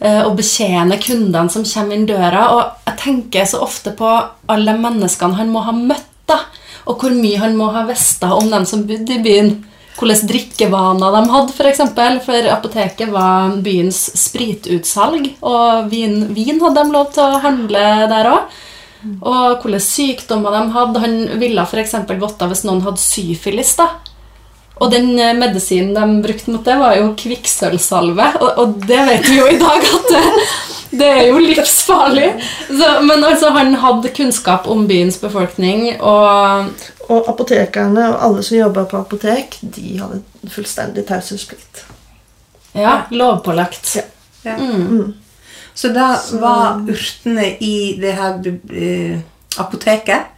eh, 0.00 0.20
og 0.26 0.36
betjener 0.36 1.00
kundene 1.02 1.50
som 1.50 1.64
kommer 1.64 1.94
inn 1.96 2.06
døra. 2.06 2.44
Og 2.56 2.86
jeg 2.86 2.98
tenker 3.02 3.44
så 3.48 3.62
ofte 3.64 3.94
på 3.98 4.10
alle 4.52 4.76
menneskene 4.78 5.38
han 5.40 5.50
må 5.54 5.64
ha 5.66 5.72
møtt, 5.72 6.08
da, 6.28 6.38
og 6.86 6.98
hvor 7.00 7.10
mye 7.16 7.38
han 7.42 7.56
må 7.58 7.70
ha 7.74 7.82
visst 7.88 8.22
om 8.28 8.50
dem 8.50 8.64
som 8.68 8.84
bodde 8.86 9.16
i 9.16 9.22
byen. 9.24 9.54
Hvilke 9.98 10.28
drikkevaner 10.30 11.14
de 11.14 11.22
hadde, 11.30 11.52
f.eks. 11.52 11.56
For, 11.56 11.70
eksempel, 11.70 12.18
for 12.24 12.50
apoteket 12.54 13.12
var 13.12 13.56
byens 13.62 14.00
spritutsalg, 14.18 15.28
og 15.44 15.90
vin, 15.92 16.28
vin 16.34 16.60
hadde 16.62 16.82
de 16.82 16.94
lov 16.94 17.10
til 17.14 17.26
å 17.26 17.42
handle 17.44 17.84
der 18.10 18.30
òg. 18.32 18.62
Og 19.02 19.64
hvilke 19.64 19.82
sykdommer 19.82 20.54
de 20.54 20.62
hadde. 20.76 21.02
Han 21.02 21.16
ville 21.42 21.66
f.eks. 21.66 21.94
godt 22.20 22.42
av 22.44 22.52
hvis 22.52 22.64
noen 22.68 22.84
hadde 22.86 23.02
syfilis. 23.02 23.74
da. 23.78 23.90
Og 24.82 24.90
den 24.90 25.12
eh, 25.18 25.32
medisinen 25.38 25.94
de 25.94 26.22
brukte 26.24 26.50
mot 26.50 26.66
det, 26.66 26.76
var 26.80 26.96
jo 26.98 27.12
kvikksølvsalve. 27.18 28.28
Og, 28.42 28.50
og 28.58 28.76
det 28.88 29.02
vet 29.08 29.28
vi 29.30 29.38
jo 29.38 29.48
i 29.50 29.58
dag 29.60 29.86
at 29.86 30.08
det, 30.10 30.22
det 30.98 31.10
er 31.10 31.28
jo 31.30 31.38
livsfarlig. 31.42 32.32
Så, 32.66 32.88
men 33.06 33.22
altså, 33.22 33.52
han 33.54 33.76
hadde 33.84 34.10
kunnskap 34.16 34.66
om 34.70 34.88
byens 34.90 35.20
befolkning, 35.22 35.92
og 36.00 36.72
Og 37.12 37.26
apotekerne 37.28 38.04
og 38.12 38.20
alle 38.24 38.42
som 38.46 38.56
jobba 38.56 38.84
på 38.88 39.00
apotek, 39.02 39.56
de 39.60 39.98
hadde 39.98 40.20
fullstendig 40.48 41.02
taushetsplikt. 41.08 41.82
ja, 42.78 43.02
lovpålagt. 43.10 43.96
Ja. 43.96 44.04
Ja. 44.46 44.54
Så 45.74 45.90
da 45.92 46.06
var 46.40 46.80
urtene 46.88 47.56
i 47.60 47.98
det 48.00 48.14
her 48.16 48.38
eh, 48.70 49.18
apoteket, 49.58 50.30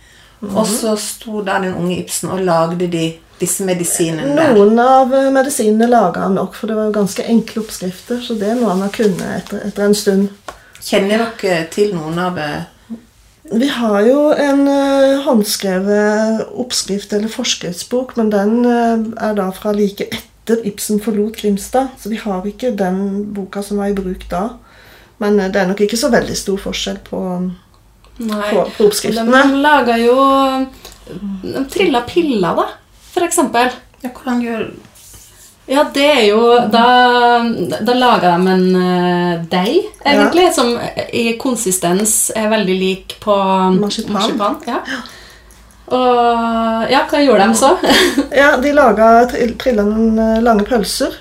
og 0.55 0.67
så 0.67 0.97
sto 0.97 1.45
der 1.45 1.63
den 1.69 1.75
unge 1.75 1.99
Ibsen 2.01 2.33
og 2.35 2.43
lagde 2.45 2.89
de 2.91 3.05
disse 3.41 3.65
medisinene 3.67 4.35
der. 4.37 4.53
Noen 4.55 4.79
av 4.81 5.15
eh, 5.15 5.31
medisinene 5.35 5.89
laga 5.91 6.27
han 6.27 6.37
nok, 6.39 6.55
for 6.59 6.71
det 6.71 6.77
var 6.79 6.89
jo 6.89 6.99
ganske 6.99 7.25
enkle 7.31 7.65
oppskrifter. 7.65 8.21
Så 8.23 8.37
det 8.41 8.53
er 8.53 8.61
noe 8.61 8.75
han 8.75 8.85
har 8.87 8.93
kunnet 8.95 9.25
etter, 9.41 9.65
etter 9.69 9.89
en 9.89 9.97
stund. 9.99 10.53
Kjenner 10.85 11.27
dere 11.41 11.65
til 11.73 11.95
noen 11.97 12.21
av 12.21 12.39
eh, 12.39 13.01
Vi 13.55 13.71
har 13.79 13.99
jo 14.07 14.29
en 14.33 14.67
eh, 14.71 15.25
håndskrevet 15.25 16.45
oppskrift 16.65 17.13
eller 17.17 17.33
forskriftsbok, 17.33 18.15
men 18.21 18.31
den 18.33 18.55
er 18.69 19.35
da 19.39 19.49
fra 19.57 19.75
like 19.77 20.07
etter 20.13 20.61
Ibsen 20.69 21.01
forlot 21.03 21.41
Grimstad. 21.41 21.95
Så 22.01 22.13
vi 22.13 22.21
har 22.23 22.47
ikke 22.47 22.75
den 22.77 23.33
boka 23.35 23.65
som 23.65 23.83
var 23.83 23.91
i 23.93 23.99
bruk 23.99 24.29
da. 24.31 24.47
Men 25.23 25.39
det 25.39 25.57
er 25.57 25.69
nok 25.71 25.81
ikke 25.85 25.99
så 25.99 26.11
veldig 26.13 26.35
stor 26.37 26.59
forskjell 26.61 26.99
på, 27.07 27.21
Nei. 28.19 28.49
på, 28.51 28.65
på 28.77 28.83
De 28.83 28.89
oppskriftene. 28.89 29.45
laga 29.63 29.95
jo 30.03 30.17
De 31.45 31.63
trilla 31.71 32.03
piller, 32.09 32.59
da, 32.59 32.67
eksempel. 33.23 33.71
Ja, 34.03 34.11
hvordan 34.11 34.43
gjør 34.43 34.67
Ja, 35.71 35.87
det 35.95 36.05
er 36.05 36.23
jo 36.29 36.41
Da, 36.69 36.87
da 37.81 37.95
lager 37.97 38.35
de 38.35 38.53
en 38.53 38.65
uh, 38.77 39.45
deig, 39.49 39.87
egentlig, 40.05 40.51
som 40.53 40.75
i 41.09 41.39
konsistens 41.41 42.33
er 42.37 42.51
veldig 42.53 42.79
lik 42.81 43.17
på 43.23 43.37
Marsipan. 43.79 44.59
Ja. 44.69 44.83
Og 45.95 46.91
ja, 46.91 47.05
hva 47.11 47.21
gjorde 47.21 47.49
de 47.49 47.59
så? 47.59 47.75
Ja, 48.41 48.55
De 48.61 48.73
laga 48.77 49.27
trillende 49.31 49.61
trilla 49.61 49.85
noen 49.85 50.21
eh, 50.21 50.41
lange 50.45 50.65
pølser, 50.69 51.13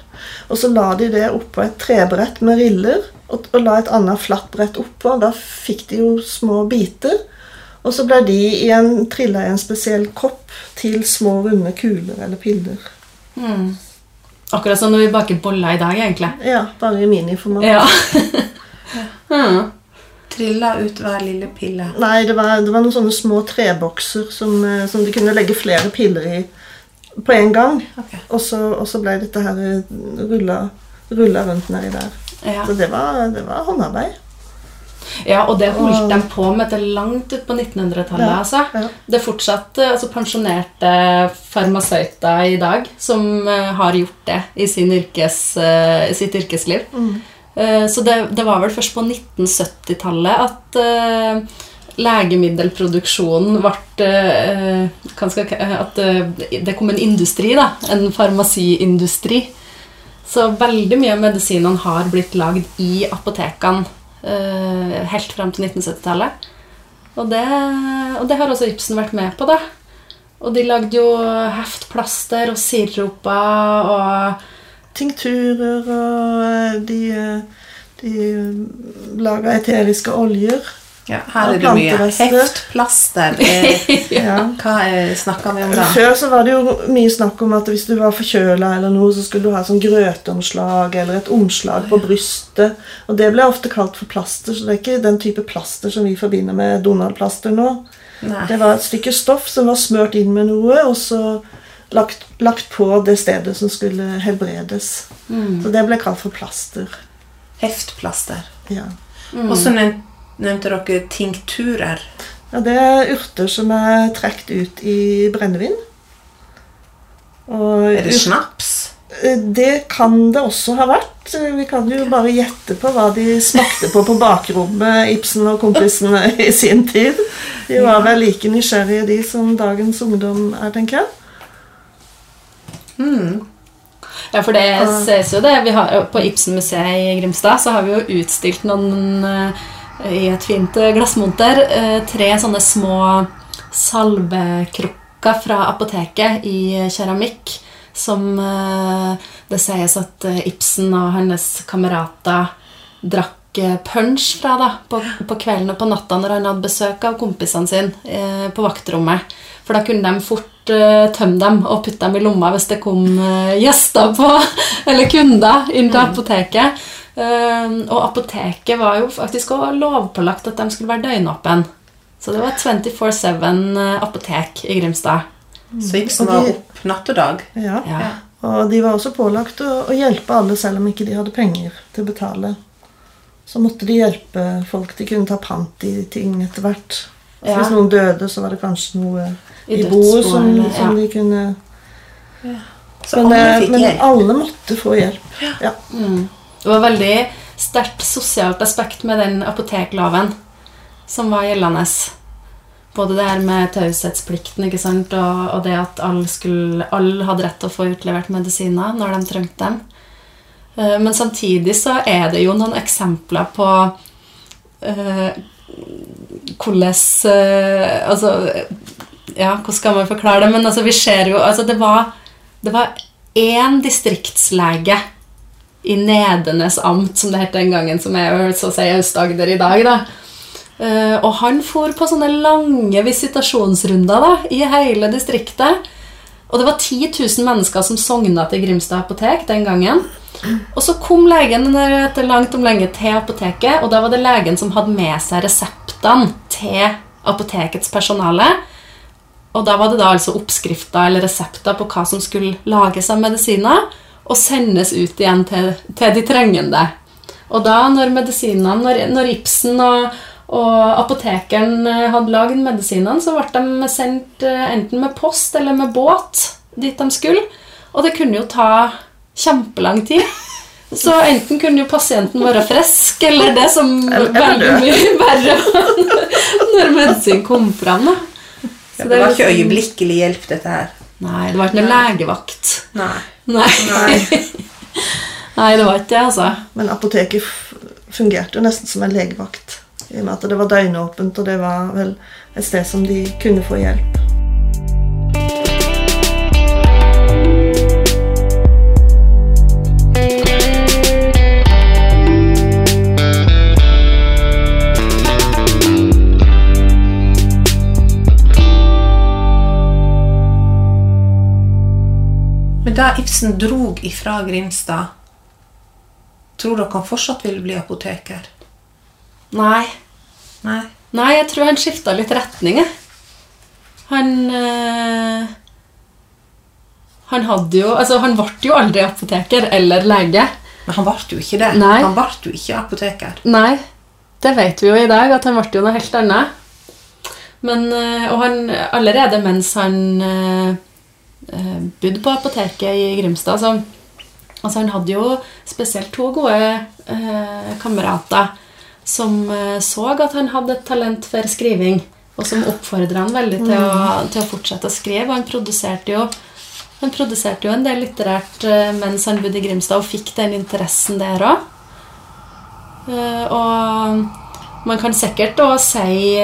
og 0.47 0.59
så 0.59 0.69
la 0.71 0.93
de 0.99 1.09
det 1.11 1.27
oppå 1.31 1.65
et 1.65 1.75
trebrett 1.81 2.39
med 2.45 2.61
riller, 2.61 3.03
og, 3.27 3.49
og 3.51 3.59
la 3.63 3.79
et 3.79 3.91
annet 3.91 4.21
flatt 4.21 4.49
brett 4.53 4.79
oppå. 4.79 5.17
Da 5.19 5.33
fikk 5.35 5.87
de 5.91 5.99
jo 6.03 6.15
små 6.23 6.63
biter. 6.71 7.15
Og 7.83 7.93
så 7.93 8.05
ble 8.07 8.21
de 8.27 8.39
igjen 8.63 9.05
trilla 9.11 9.43
i 9.43 9.51
en 9.51 9.59
spesiell 9.59 10.07
kopp 10.15 10.51
til 10.79 11.01
små, 11.07 11.41
runde 11.43 11.73
kuler 11.75 12.21
eller 12.23 12.39
piller. 12.39 12.79
Akkurat 14.53 14.79
som 14.79 14.91
når 14.93 15.05
vi 15.05 15.13
baker 15.13 15.39
boller 15.43 15.75
i 15.75 15.81
dag, 15.81 15.99
egentlig. 15.99 16.29
Ja, 16.45 16.65
bare 16.79 17.03
i 17.03 17.07
miniformat. 17.09 17.65
Ja. 17.65 17.87
mm. 19.33 19.61
Trilla 20.33 20.75
ut 20.79 20.99
hver 21.01 21.23
lille 21.25 21.49
pille. 21.57 21.89
Nei, 21.99 22.23
det 22.29 22.35
var, 22.37 22.61
det 22.61 22.71
var 22.73 22.85
noen 22.85 22.93
sånne 22.95 23.13
små 23.13 23.41
trebokser 23.49 24.29
som, 24.33 24.55
eh, 24.65 24.85
som 24.89 25.03
de 25.05 25.13
kunne 25.13 25.33
legge 25.35 25.57
flere 25.57 25.91
piller 25.93 26.29
i 26.37 26.43
på 27.13 27.35
en 27.35 27.53
gang. 27.53 27.81
Okay. 27.97 28.21
Og 28.29 28.41
så, 28.41 28.59
og 28.73 28.87
så 28.89 29.01
ble 29.01 29.19
dette 29.21 29.41
her 29.43 29.59
rulla, 30.29 30.59
rulla 31.13 31.45
rundt 31.49 31.69
nedi 31.73 31.91
der. 31.93 32.13
Ja. 32.45 32.65
Så 32.67 32.77
det 32.77 32.89
var, 32.91 33.25
det 33.33 33.45
var 33.47 33.65
håndarbeid. 33.67 34.17
Ja, 35.27 35.43
og 35.47 35.57
det 35.61 35.71
holdt 35.75 36.09
de 36.11 36.19
på 36.31 36.47
med 36.55 36.69
til 36.71 36.85
langt 36.95 37.33
ut 37.33 37.45
på 37.47 37.55
1900-tallet. 37.55 38.25
Ja, 38.25 38.39
altså. 38.41 38.63
ja. 38.73 38.87
Det 39.07 39.19
er 39.19 39.25
fortsatt 39.25 39.81
altså, 39.85 40.09
pensjonerte 40.13 40.93
farmasøyter 41.53 42.47
i 42.53 42.57
dag 42.61 42.87
som 42.99 43.47
eh, 43.47 43.69
har 43.77 43.99
gjort 43.99 44.23
det 44.29 44.39
i 44.55 44.69
sin 44.69 44.91
yrkes, 44.93 45.41
eh, 45.61 46.09
i 46.11 46.17
sitt 46.17 46.35
yrkesliv. 46.39 46.87
Eh, 47.55 47.85
så 47.91 48.05
det, 48.05 48.17
det 48.33 48.47
var 48.47 48.63
vel 48.63 48.73
først 48.73 48.95
på 48.95 49.05
1970-tallet 49.05 50.47
at 50.47 50.81
legemiddelproduksjonen 51.93 53.59
ble 53.61 53.73
At 55.77 55.99
det 56.49 56.73
kom 56.79 56.89
en 56.89 56.97
industri, 57.01 57.51
da. 57.53 57.75
En 57.93 58.07
farmasiindustri. 58.11 59.43
Så 60.25 60.47
veldig 60.57 60.97
mye 60.97 61.13
av 61.13 61.21
medisinene 61.21 61.77
har 61.83 62.07
blitt 62.09 62.33
lagd 62.39 62.81
i 62.81 63.03
apotekene 63.05 63.85
helt 64.23 65.33
frem 65.35 65.51
til 65.51 65.65
1970-tallet. 65.67 66.49
Og 67.13 67.29
og 67.29 68.27
det 68.29 68.37
har 68.39 68.49
også 68.49 68.69
Ibsen 68.71 68.97
vært 68.97 69.13
med 69.13 69.35
på, 69.37 69.45
da. 69.49 69.59
Og 70.43 70.55
de 70.55 70.63
lagde 70.65 70.97
jo 70.97 71.05
heftplaster 71.53 72.51
og 72.51 72.59
siruper 72.59 73.91
og 73.93 74.41
Tinkturer 74.93 75.87
og 75.89 76.41
eh, 76.45 76.75
de, 76.85 76.99
eh, 77.17 77.41
de 78.01 79.21
laga 79.21 79.55
eteriske 79.57 80.13
oljer. 80.13 80.61
Ja, 81.09 81.17
her 81.33 81.49
er 81.51 81.57
det 81.59 81.67
mye 81.75 81.95
heftplaster. 82.39 83.33
Ja. 84.13 84.35
Hva 84.61 84.75
snakker 85.19 85.55
vi 85.57 85.63
om 85.65 85.71
da? 85.75 85.83
Før 85.91 86.13
så 86.15 86.29
var 86.31 86.45
det 86.47 86.53
jo 86.53 86.75
mye 86.95 87.09
snakk 87.11 87.41
om 87.43 87.55
at 87.57 87.67
hvis 87.67 87.83
du 87.89 87.95
var 87.99 88.13
forkjøla, 88.15 88.69
eller 88.77 88.93
noe, 88.93 89.09
så 89.11 89.23
skulle 89.25 89.49
du 89.49 89.55
ha 89.57 89.63
sånn 89.67 89.81
grøteomslag 89.83 90.95
eller 91.01 91.17
et 91.19 91.27
omslag 91.33 91.89
på 91.91 91.99
brystet. 92.05 92.77
Og 93.11 93.17
det 93.19 93.31
ble 93.35 93.43
ofte 93.49 93.71
kalt 93.73 93.99
for 93.99 94.07
plaster, 94.13 94.55
så 94.55 94.63
det 94.69 94.77
er 94.77 94.79
ikke 94.79 95.01
den 95.03 95.19
type 95.19 95.43
plaster 95.49 95.91
som 95.91 96.07
vi 96.07 96.15
forbinder 96.19 96.55
med 96.55 96.85
Donald-plaster 96.87 97.51
nå. 97.51 97.67
Nei. 98.23 98.45
Det 98.47 98.61
var 98.61 98.77
et 98.77 98.85
stykke 98.87 99.11
stoff 99.11 99.49
som 99.51 99.67
var 99.67 99.75
smørt 99.81 100.15
inn 100.15 100.31
med 100.31 100.47
noe, 100.53 100.85
og 100.87 100.95
så 100.95 101.41
lagt, 101.91 102.23
lagt 102.39 102.69
på 102.71 102.87
det 103.05 103.17
stedet 103.19 103.57
som 103.59 103.67
skulle 103.69 104.21
helbredes. 104.23 104.93
Så 105.27 105.73
det 105.73 105.83
ble 105.89 105.99
kalt 105.99 106.21
for 106.23 106.31
plaster. 106.31 106.87
Heftplaster. 107.59 108.45
Ja. 108.71 108.87
Og 109.49 109.57
så 109.59 109.73
nev- 109.75 109.99
nevnte 110.37 110.69
dere 110.69 111.01
tinkturer. 111.09 112.01
ja, 112.51 112.59
det 112.59 112.73
er 112.77 113.11
urter 113.15 113.47
som 113.47 113.71
er 113.71 114.13
trukket 114.15 114.49
ut 114.51 114.83
i 114.83 115.29
brennevin. 115.33 115.75
Og 117.47 117.91
Er 117.93 118.03
det 118.03 118.13
snaps? 118.15 118.93
Det 119.55 119.87
kan 119.89 120.31
det 120.33 120.41
også 120.41 120.73
ha 120.79 120.87
vært. 120.89 121.33
Vi 121.33 121.65
kan 121.69 121.87
jo 121.89 122.05
bare 122.09 122.31
gjette 122.33 122.75
på 122.75 122.89
hva 122.91 123.11
de 123.15 123.39
smakte 123.41 123.91
på 123.93 124.01
på 124.03 124.15
bakrommet, 124.19 125.11
Ibsen 125.13 125.47
og 125.47 125.59
kompisene 125.61 126.33
i 126.41 126.51
sin 126.51 126.87
tid. 126.87 127.19
De 127.67 127.79
var 127.83 128.01
vel 128.03 128.19
like 128.25 128.49
nysgjerrige, 128.49 129.05
de, 129.07 129.19
som 129.23 129.53
dagens 129.57 130.01
ungdom 130.01 130.53
er, 130.57 130.71
tenker 130.73 130.97
jeg. 130.97 131.11
Ja, 134.33 134.41
for 134.41 134.55
det 134.55 134.65
ses 135.05 135.33
jo 135.33 135.41
det. 135.45 135.53
Vi 135.65 135.73
har, 135.75 136.07
på 136.11 136.21
Ibsen-museet 136.25 136.97
i 136.97 137.19
Grimstad 137.21 137.61
så 137.61 137.75
har 137.75 137.85
vi 137.85 137.93
jo 137.93 138.19
utstilt 138.21 138.65
noen 138.65 139.23
eh, 139.27 139.65
i 140.11 140.27
et 140.31 140.43
fint 140.43 140.77
eh, 140.77 140.93
glassmonter 140.95 141.63
eh, 141.67 141.99
tre 142.09 142.31
sånne 142.39 142.61
små 142.63 142.97
salvekrukker 143.73 145.39
fra 145.43 145.67
apoteket 145.71 146.43
i 146.49 146.89
keramikk 146.93 147.59
som 147.93 148.39
eh, 148.39 149.13
det 149.49 149.61
sies 149.61 149.95
at 150.01 150.25
eh, 150.27 150.41
Ibsen 150.49 150.93
og 150.97 151.13
hennes 151.15 151.45
kamerater 151.69 152.51
drakk 153.01 153.61
eh, 153.61 153.77
punch 153.85 154.33
fra 154.41 154.55
da, 154.59 154.69
på, 154.89 155.01
på 155.29 155.37
kvelden 155.45 155.73
og 155.75 155.79
på 155.79 155.89
natta 155.89 156.17
når 156.19 156.37
han 156.37 156.49
hadde 156.49 156.65
besøk 156.65 157.05
av 157.07 157.19
kompisene 157.21 157.69
sine 157.69 157.93
eh, 158.03 158.49
på 158.53 158.65
vaktrommet. 158.65 159.37
For 159.63 159.77
da 159.77 159.83
kunne 159.85 160.09
de 160.09 160.25
fort 160.25 160.73
eh, 160.73 161.05
tømme 161.15 161.39
dem 161.39 161.61
og 161.67 161.83
putte 161.85 162.01
dem 162.01 162.17
i 162.19 162.23
lomma 162.25 162.51
hvis 162.55 162.67
det 162.73 162.81
kom 162.83 163.05
eh, 163.13 163.55
gjester 163.61 164.15
på, 164.17 164.31
eller 164.89 165.11
kunder 165.11 165.71
inn 165.71 165.93
til 165.93 166.01
apoteket. 166.01 166.83
Eh, 167.15 167.77
og 167.87 167.99
apoteket 167.99 168.79
var 168.79 168.99
jo 169.03 169.11
faktisk 169.13 169.53
også 169.53 169.71
lovpålagt 169.77 170.49
at 170.49 170.59
de 170.59 170.69
skulle 170.73 170.93
være 170.95 171.05
døgnåpen. 171.09 171.65
Så 172.23 172.31
det 172.31 172.39
var 172.39 172.55
24-7 172.57 173.79
apotek 174.01 174.63
i 174.65 174.79
Grimstad. 174.79 175.29
Så 175.81 175.97
Ibsen 175.97 176.29
det 176.29 176.33
var 176.33 176.51
opp 176.53 176.83
natt 176.87 177.09
og 177.11 177.17
dag. 177.17 177.41
Ja. 177.59 177.81
Ja. 177.87 178.11
Og 178.43 178.69
de 178.71 178.81
var 178.83 178.97
også 178.97 179.13
pålagt 179.15 179.61
å, 179.63 179.71
å 179.87 179.95
hjelpe 179.95 180.35
alle 180.35 180.55
selv 180.59 180.81
om 180.81 180.87
ikke 180.89 181.07
de 181.07 181.15
hadde 181.17 181.33
penger 181.35 181.75
til 181.95 182.03
å 182.03 182.09
betale. 182.11 182.53
Så 183.45 183.59
måtte 183.63 183.87
de 183.87 183.97
hjelpe 183.97 184.43
folk. 184.69 184.93
De 184.97 185.07
kunne 185.07 185.27
ta 185.27 185.37
pant 185.41 185.85
i 185.87 185.95
ting 186.11 186.37
etter 186.43 186.63
hvert. 186.65 186.99
Ja. 187.43 187.57
Hvis 187.57 187.73
noen 187.73 187.89
døde, 187.91 188.29
så 188.31 188.43
var 188.43 188.53
det 188.53 188.61
kanskje 188.61 189.01
noe 189.01 189.25
I 189.67 189.81
i 189.81 189.89
boet 189.89 190.23
som, 190.27 190.47
som 190.75 190.93
ja. 190.93 190.93
de 190.95 191.07
kunne 191.11 191.41
Så 193.03 193.19
Men, 193.19 193.33
alle 193.33 193.65
eh, 193.65 193.69
men 193.71 193.99
alle 193.99 194.37
måtte 194.37 194.77
få 194.79 194.95
hjelp. 194.95 195.41
Ja. 195.63 195.73
Mm. 195.91 196.29
Det 196.63 196.71
var 196.71 196.83
veldig 196.85 197.15
sterkt 197.59 198.03
sosialt 198.07 198.61
aspekt 198.63 199.03
med 199.03 199.19
den 199.19 199.41
apotekloven 199.43 200.31
som 201.07 201.31
var 201.33 201.45
gjeldende. 201.47 201.83
Både 202.95 203.17
det 203.17 203.25
her 203.27 203.41
med 203.43 203.73
taushetsplikten 203.73 204.67
ikke 204.67 204.79
sant? 204.81 205.13
Og, 205.17 205.41
og 205.57 205.63
det 205.65 205.73
at 205.75 205.99
alle, 206.05 206.87
all 206.93 207.11
hadde 207.27 207.45
rett 207.45 207.59
til 207.59 207.71
å 207.71 207.73
få 207.73 207.89
utlevert 207.91 208.31
medisiner 208.33 208.95
når 208.95 209.17
de 209.17 209.29
trengte 209.29 209.65
dem. 209.65 209.79
Eh, 210.77 210.97
Men 210.99 211.13
samtidig 211.13 211.75
så 211.77 211.99
er 212.05 212.29
det 212.33 212.45
jo 212.45 212.55
noen 212.57 212.77
eksempler 212.79 213.49
på 213.55 213.69
uh, 214.87 215.29
hvordan 216.63 216.93
uh, 216.93 218.09
Altså 218.09 218.31
Ja, 219.33 219.55
hvordan 219.57 219.73
skal 219.73 219.95
man 219.97 220.09
forklare 220.09 220.45
det? 220.45 220.51
Men 220.53 220.65
altså, 220.65 220.83
vi 220.85 220.93
ser 220.93 221.31
jo 221.31 221.39
altså, 221.41 221.63
Det 221.65 221.79
var 221.81 222.11
det 222.63 222.71
var 222.71 222.93
én 223.35 223.81
distriktslege 223.83 224.95
i 225.83 225.97
Nedenes 225.99 226.79
amt, 226.79 227.17
som 227.19 227.31
det 227.33 227.41
het 227.41 227.55
den 227.55 227.73
gangen, 227.73 227.99
som 227.99 228.15
er 228.15 228.31
jo 228.31 228.51
så 228.55 228.69
å 228.69 228.75
si 228.75 228.85
Aust-Agder 228.95 229.53
i 229.53 229.59
dag. 229.59 229.83
da. 229.83 229.97
Uh, 230.79 231.17
og 231.21 231.35
han 231.43 231.61
for 231.63 231.93
på 231.95 232.07
sånne 232.09 232.31
lange 232.41 233.03
visitasjonsrunder 233.05 234.23
da, 234.25 234.33
i 234.49 234.63
hele 234.63 235.11
distriktet. 235.13 235.89
Og 236.49 236.59
det 236.59 236.67
var 236.67 236.77
10 236.79 237.11
000 237.17 237.47
mennesker 237.47 237.85
som 237.85 237.97
sogna 237.97 238.45
til 238.49 238.63
Grimstad 238.63 239.03
apotek 239.03 239.47
den 239.49 239.65
gangen. 239.65 240.03
Og 240.75 240.81
så 240.83 240.95
kom 241.01 241.25
legen 241.29 241.71
etter 241.77 242.27
langt 242.27 242.53
om 242.57 242.65
lenge 242.65 242.89
til 242.95 243.15
apoteket, 243.15 243.81
og 243.81 243.89
da 243.93 244.01
var 244.03 244.11
det 244.13 244.21
legen 244.21 244.59
som 244.59 244.73
hadde 244.75 244.93
med 244.93 245.15
seg 245.23 245.43
reseptene 245.45 246.33
til 246.51 246.83
apotekets 247.23 247.91
personale. 247.93 248.45
Og 249.53 249.65
da 249.65 249.77
var 249.77 249.91
det 249.91 249.99
da 250.01 250.11
altså 250.13 250.33
oppskrifter 250.37 251.07
eller 251.07 251.23
resepter 251.25 251.77
på 251.77 251.87
hva 251.89 252.05
som 252.09 252.21
skulle 252.21 252.57
lages 252.69 253.09
av 253.13 253.21
medisiner, 253.21 253.87
og 254.23 254.37
sendes 254.39 254.93
ut 254.95 255.19
igjen 255.19 255.43
til, 255.47 255.73
til 255.97 256.13
de 256.15 256.23
trengende. 256.27 256.83
Og 257.53 257.63
da, 257.65 257.83
når 257.91 258.13
medisinene, 258.13 258.77
når, 258.81 259.01
når 259.13 259.31
Ibsen 259.35 259.81
og, 259.83 260.07
og 260.53 260.77
apotekeren 261.03 261.85
eh, 261.89 262.07
hadde 262.13 262.33
lagd 262.33 262.57
medisinene, 262.61 263.21
så 263.21 263.35
ble 263.35 263.63
de 263.83 263.89
sendt 263.91 264.45
eh, 264.47 264.65
enten 264.73 265.03
med 265.03 265.15
post 265.17 265.55
eller 265.59 265.75
med 265.77 265.93
båt 265.95 266.47
dit 266.79 266.97
de 266.97 267.09
skulle. 267.13 267.43
Og 267.93 268.05
det 268.05 268.15
kunne 268.17 268.39
jo 268.39 268.47
ta 268.49 268.69
kjempelang 269.37 270.01
tid. 270.07 270.23
Så 270.93 271.13
enten 271.25 271.59
kunne 271.61 271.81
jo 271.81 271.89
pasienten 271.89 272.41
være 272.45 272.61
frisk, 272.69 273.23
eller 273.25 273.53
det 273.55 273.65
som 273.73 273.95
veldig 274.07 274.73
mye 274.77 275.13
verre 275.17 275.55
når 276.73 276.91
medisin 276.93 277.41
kom 277.45 277.71
fram. 277.73 278.11
Så 278.93 279.07
det 279.09 279.17
var 279.17 279.31
ikke 279.33 279.47
liksom- 279.47 279.57
øyeblikkelig 279.57 280.19
hjelp, 280.19 280.45
dette 280.51 280.75
her. 280.75 280.91
Nei, 281.23 281.51
det 281.51 281.59
var 281.59 281.71
ikke 281.71 281.81
noe 281.81 281.91
legevakt. 281.91 282.73
Nei. 282.99 283.19
Nei. 283.53 283.69
Nei. 283.89 284.41
Nei, 285.59 285.71
det 285.77 285.85
var 285.85 286.01
ikke 286.01 286.09
det, 286.09 286.21
altså. 286.25 286.49
Men 286.73 286.91
apoteket 286.91 287.47
fungerte 288.13 288.59
jo 288.59 288.65
nesten 288.65 288.89
som 288.89 289.05
en 289.05 289.15
legevakt. 289.15 289.79
I 290.09 290.19
og 290.19 290.27
med 290.27 290.33
at 290.35 290.49
det 290.49 290.59
var 290.59 290.69
døgnåpent, 290.69 291.39
og 291.39 291.47
det 291.47 291.57
var 291.61 291.93
vel 291.95 292.15
et 292.53 292.65
sted 292.65 292.85
som 292.85 293.05
de 293.07 293.23
kunne 293.41 293.65
få 293.65 293.81
hjelp. 293.81 294.23
Men 312.93 313.05
da 313.05 313.15
Ibsen 313.17 313.57
drog 313.57 313.99
ifra 314.05 314.43
Grimstad, 314.45 315.05
tror 316.61 316.75
dere 316.77 316.93
han 316.93 317.05
fortsatt 317.07 317.41
ville 317.41 317.63
bli 317.63 317.73
apoteker? 317.73 318.43
Nei. 319.57 319.87
Nei. 320.61 320.83
Nei, 321.17 321.31
jeg 321.39 321.47
tror 321.49 321.71
han 321.71 321.79
skifta 321.81 322.13
litt 322.13 322.29
retning, 322.37 322.77
jeg. 322.83 322.91
Han 324.11 324.29
øh, 324.59 325.49
Han 327.33 327.49
hadde 327.49 327.81
jo 327.81 327.95
Altså, 327.95 328.19
han 328.21 328.37
ble 328.37 328.45
jo 328.61 328.77
aldri 328.77 329.01
apoteker 329.01 329.71
eller 329.73 330.05
lege. 330.13 330.45
Men 330.85 330.99
han 330.99 331.09
ble 331.09 331.17
jo 331.33 331.41
ikke 331.41 331.63
det. 331.65 331.73
Nei. 331.81 331.99
Han 332.05 332.13
ble 332.13 332.29
jo 332.45 332.53
ikke 332.61 332.77
apoteker. 332.83 333.43
Nei, 333.57 333.73
det 334.45 334.53
vet 334.61 334.85
vi 334.85 334.93
jo 334.93 335.01
i 335.01 335.09
dag, 335.09 335.33
at 335.33 335.49
han 335.49 335.57
ble 335.57 335.79
jo 335.79 335.87
noe 335.87 335.97
helt 335.97 336.21
annet. 336.21 336.61
Men, 337.65 337.89
eh, 337.89 338.29
og 338.29 338.45
han, 338.45 338.65
allerede 338.69 339.41
mens 339.41 339.73
han 339.81 340.01
eh, 341.51 341.77
eh, 341.83 342.17
på 342.23 342.29
apoteket 342.29 342.95
i 342.95 343.15
Grimstad 343.21 343.59
så, 343.59 343.73
altså 344.61 344.79
Han 344.79 344.89
hadde 344.93 345.15
jo 345.15 345.37
spesielt 345.65 346.11
to 346.15 346.31
gode 346.35 346.57
eh, 347.05 347.73
kamerater 347.81 348.53
som 349.03 349.51
eh, 349.51 349.79
så 349.79 350.07
at 350.13 350.33
han 350.33 350.51
hadde 350.53 350.77
et 350.77 350.85
talent 350.87 351.25
for 351.27 351.47
skriving, 351.51 352.01
og 352.37 352.47
som 352.47 352.63
oppfordra 352.69 353.25
han 353.25 353.35
veldig 353.35 353.59
til, 353.65 353.75
å, 353.75 354.23
til 354.31 354.41
å 354.41 354.47
fortsette 354.47 354.87
å 354.87 354.93
skrive. 354.93 355.27
Og 355.27 355.35
han 355.35 355.47
produserte 355.47 356.15
jo 356.15 356.27
han 357.03 357.11
produserte 357.11 357.67
jo 357.67 357.73
en 357.73 357.83
del 357.83 357.99
litterært 358.05 358.63
eh, 358.63 358.93
mens 358.95 359.27
han 359.27 359.41
bodde 359.43 359.59
i 359.59 359.65
Grimstad, 359.65 359.99
og 359.99 360.07
fikk 360.07 360.31
den 360.37 360.55
interessen 360.61 361.19
der 361.19 361.43
òg. 361.43 361.69
Og 363.03 364.85
man 364.87 364.99
kan 365.01 365.11
sikkert 365.11 365.59
òg 365.59 365.73
si 365.83 366.37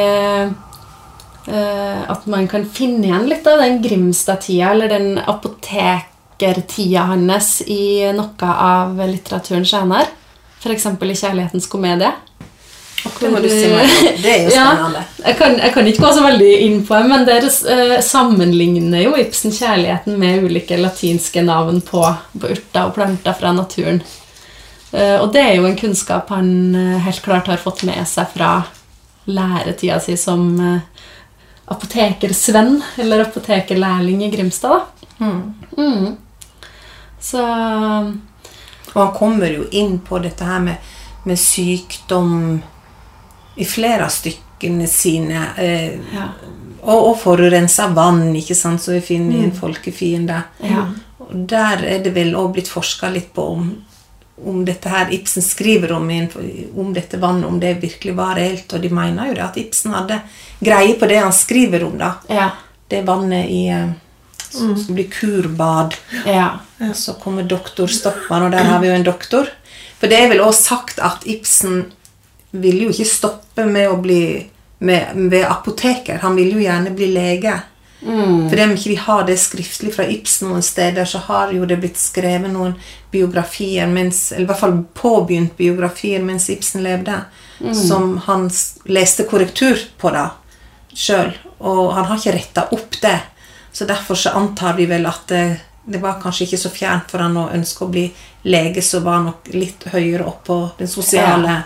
at 1.49 2.25
man 2.29 2.47
kan 2.47 2.65
finne 2.69 3.07
igjen 3.07 3.27
litt 3.29 3.47
av 3.49 3.57
den 3.63 3.79
Grimstad-tida, 3.81 4.71
eller 4.71 4.91
den 4.91 5.19
apotekertida 5.19 7.07
hans, 7.09 7.61
i 7.65 8.05
noe 8.13 8.53
av 8.53 8.99
litteraturen 9.09 9.65
senere. 9.65 10.07
F.eks. 10.59 10.85
i 10.85 11.15
'Kjærlighetens 11.15 11.67
komedie'. 11.71 12.11
Det 13.19 13.29
må 13.31 13.39
du 13.39 13.47
si 13.47 13.67
meg. 13.71 13.91
Det 14.19 14.31
er 14.31 14.41
jo 14.43 14.51
Ja. 14.57 14.65
spennende. 14.73 15.03
Jeg 15.25 15.37
kan, 15.39 15.57
jeg 15.59 15.73
kan 15.73 15.87
ikke 15.87 16.03
gå 16.03 16.13
så 16.15 16.23
veldig 16.25 16.49
inn 16.65 16.79
på 16.87 16.97
det, 16.99 17.09
men 17.11 17.25
dere 17.27 17.51
eh, 17.73 17.99
sammenligner 18.03 19.05
jo 19.05 19.13
Ibsen 19.19 19.53
kjærligheten 19.55 20.17
med 20.19 20.43
ulike 20.43 20.77
latinske 20.79 21.43
navn 21.47 21.79
på, 21.85 22.03
på 22.35 22.51
urter 22.55 22.89
og 22.89 22.95
planter 22.97 23.37
fra 23.39 23.53
naturen. 23.55 24.01
Eh, 24.91 25.15
og 25.21 25.31
det 25.35 25.45
er 25.45 25.55
jo 25.59 25.67
en 25.69 25.79
kunnskap 25.79 26.31
han 26.33 26.51
eh, 26.75 26.99
helt 27.05 27.23
klart 27.23 27.47
har 27.47 27.61
fått 27.61 27.85
med 27.87 28.03
seg 28.09 28.27
fra 28.35 28.51
læretida 29.29 29.99
si 30.03 30.17
som 30.17 30.49
eh, 30.59 30.79
apotekersvenn, 31.69 32.79
eller 32.97 33.25
apotekerlærling 33.27 34.23
i 34.25 34.31
Grimstad. 34.33 34.81
Mm. 35.19 35.53
Mm. 35.77 36.17
Så 37.19 37.43
Og 38.93 39.01
han 39.01 39.13
kommer 39.13 39.51
jo 39.53 39.67
inn 39.71 39.99
på 39.99 40.19
dette 40.23 40.45
her 40.45 40.61
med, 40.63 40.77
med 41.29 41.37
sykdom 41.37 42.61
i 43.59 43.65
flere 43.67 44.07
av 44.07 44.13
stykkene 44.13 44.87
sine. 44.89 45.43
Eh, 45.57 45.99
ja. 46.15 46.29
og, 46.81 47.11
og 47.11 47.13
forurensa 47.21 47.89
vann, 47.93 48.31
ikke 48.39 48.57
sant, 48.57 48.81
så 48.81 48.95
vi 48.97 49.03
finner 49.11 49.37
i 49.37 49.45
en 49.49 49.55
folkefiende. 49.55 50.43
ja. 50.63 50.87
Der 51.29 51.83
er 51.85 51.99
det 52.01 52.15
vel 52.15 52.31
også 52.33 52.53
blitt 52.55 52.69
forska 52.71 53.09
litt 53.13 53.27
på 53.35 53.43
om, 53.53 53.67
om 54.45 54.63
dette 54.65 54.89
her 54.89 55.13
Ibsen 55.13 55.43
skriver 55.43 55.91
om, 55.91 56.09
om 56.77 56.93
dette 56.93 57.17
vannet, 57.17 57.47
om 57.47 57.59
det 57.59 57.73
virkelig 57.81 58.15
var 58.15 58.35
reelt. 58.39 58.73
Og 58.73 58.81
de 58.81 58.89
mener 58.93 59.29
jo 59.29 59.37
det 59.37 59.45
at 59.45 59.59
Ibsen 59.61 59.95
hadde 59.97 60.21
greie 60.59 60.95
på 60.99 61.09
det 61.09 61.19
han 61.21 61.35
skriver 61.35 61.83
om, 61.87 61.97
da. 61.99 62.13
ja. 62.27 62.49
Det 62.89 63.03
vannet 63.05 63.45
i, 63.53 63.63
som 64.49 64.73
Det 64.73 64.81
skulle 64.81 64.95
bli 64.95 65.03
kurbad. 65.13 65.95
Ja. 66.25 66.59
Så 66.95 67.13
kommer 67.21 67.43
doktor 67.43 67.87
Stockmann, 67.87 68.47
og 68.47 68.51
der 68.51 68.65
har 68.65 68.79
vi 68.81 68.89
jo 68.89 68.95
en 68.97 69.05
doktor. 69.05 69.51
For 69.99 70.09
det 70.09 70.17
er 70.17 70.31
vel 70.31 70.41
også 70.41 70.63
sagt 70.71 71.01
at 71.03 71.27
Ibsen 71.29 71.83
ville 72.51 72.87
jo 72.87 72.95
ikke 72.95 73.05
stoppe 73.05 73.67
med 73.69 73.91
å 73.91 73.99
bli 74.01 74.23
med, 74.79 75.11
ved 75.29 75.45
apoteker. 75.45 76.17
Han 76.23 76.35
ville 76.39 76.57
jo 76.57 76.63
gjerne 76.63 76.95
bli 76.95 77.11
lege. 77.13 77.59
For 78.49 78.61
om 78.63 78.71
ikke 78.71 78.89
vi 78.89 78.95
har 78.95 79.25
det 79.27 79.35
skriftlig 79.41 79.91
fra 79.95 80.05
Ibsen 80.07 80.47
noen 80.49 80.63
steder, 80.63 81.05
så 81.05 81.19
har 81.25 81.51
jo 81.51 81.65
det 81.67 81.77
blitt 81.81 81.97
skrevet 81.99 82.51
noen 82.51 82.77
biografier, 83.11 83.87
mens, 83.91 84.31
eller 84.31 84.45
i 84.45 84.49
hvert 84.51 84.61
fall 84.61 84.77
påbegynt 84.95 85.57
biografier 85.57 86.23
mens 86.23 86.49
Ibsen 86.49 86.83
levde, 86.85 87.17
som 87.75 88.17
han 88.25 88.49
leste 88.85 89.25
korrektur 89.27 89.81
på 89.99 90.13
da 90.15 90.29
sjøl. 90.95 91.33
Og 91.59 91.91
han 91.93 92.05
har 92.05 92.17
ikke 92.17 92.35
retta 92.37 92.67
opp 92.71 93.01
det. 93.01 93.17
Så 93.71 93.85
derfor 93.85 94.15
så 94.15 94.29
antar 94.29 94.73
vi 94.79 94.85
vel 94.89 95.05
at 95.05 95.27
det, 95.27 95.43
det 95.85 95.99
var 96.01 96.21
kanskje 96.23 96.47
ikke 96.47 96.61
så 96.61 96.71
fjernt 96.73 97.11
for 97.11 97.19
han 97.19 97.35
å 97.37 97.49
ønske 97.53 97.83
å 97.85 97.91
bli 97.91 98.05
lege, 98.47 98.81
så 98.81 99.03
var 99.03 99.19
nok 99.25 99.51
litt 99.53 99.83
høyere 99.91 100.25
opp 100.25 100.45
på 100.47 100.57
den 100.79 100.87
sosiale 100.87 101.59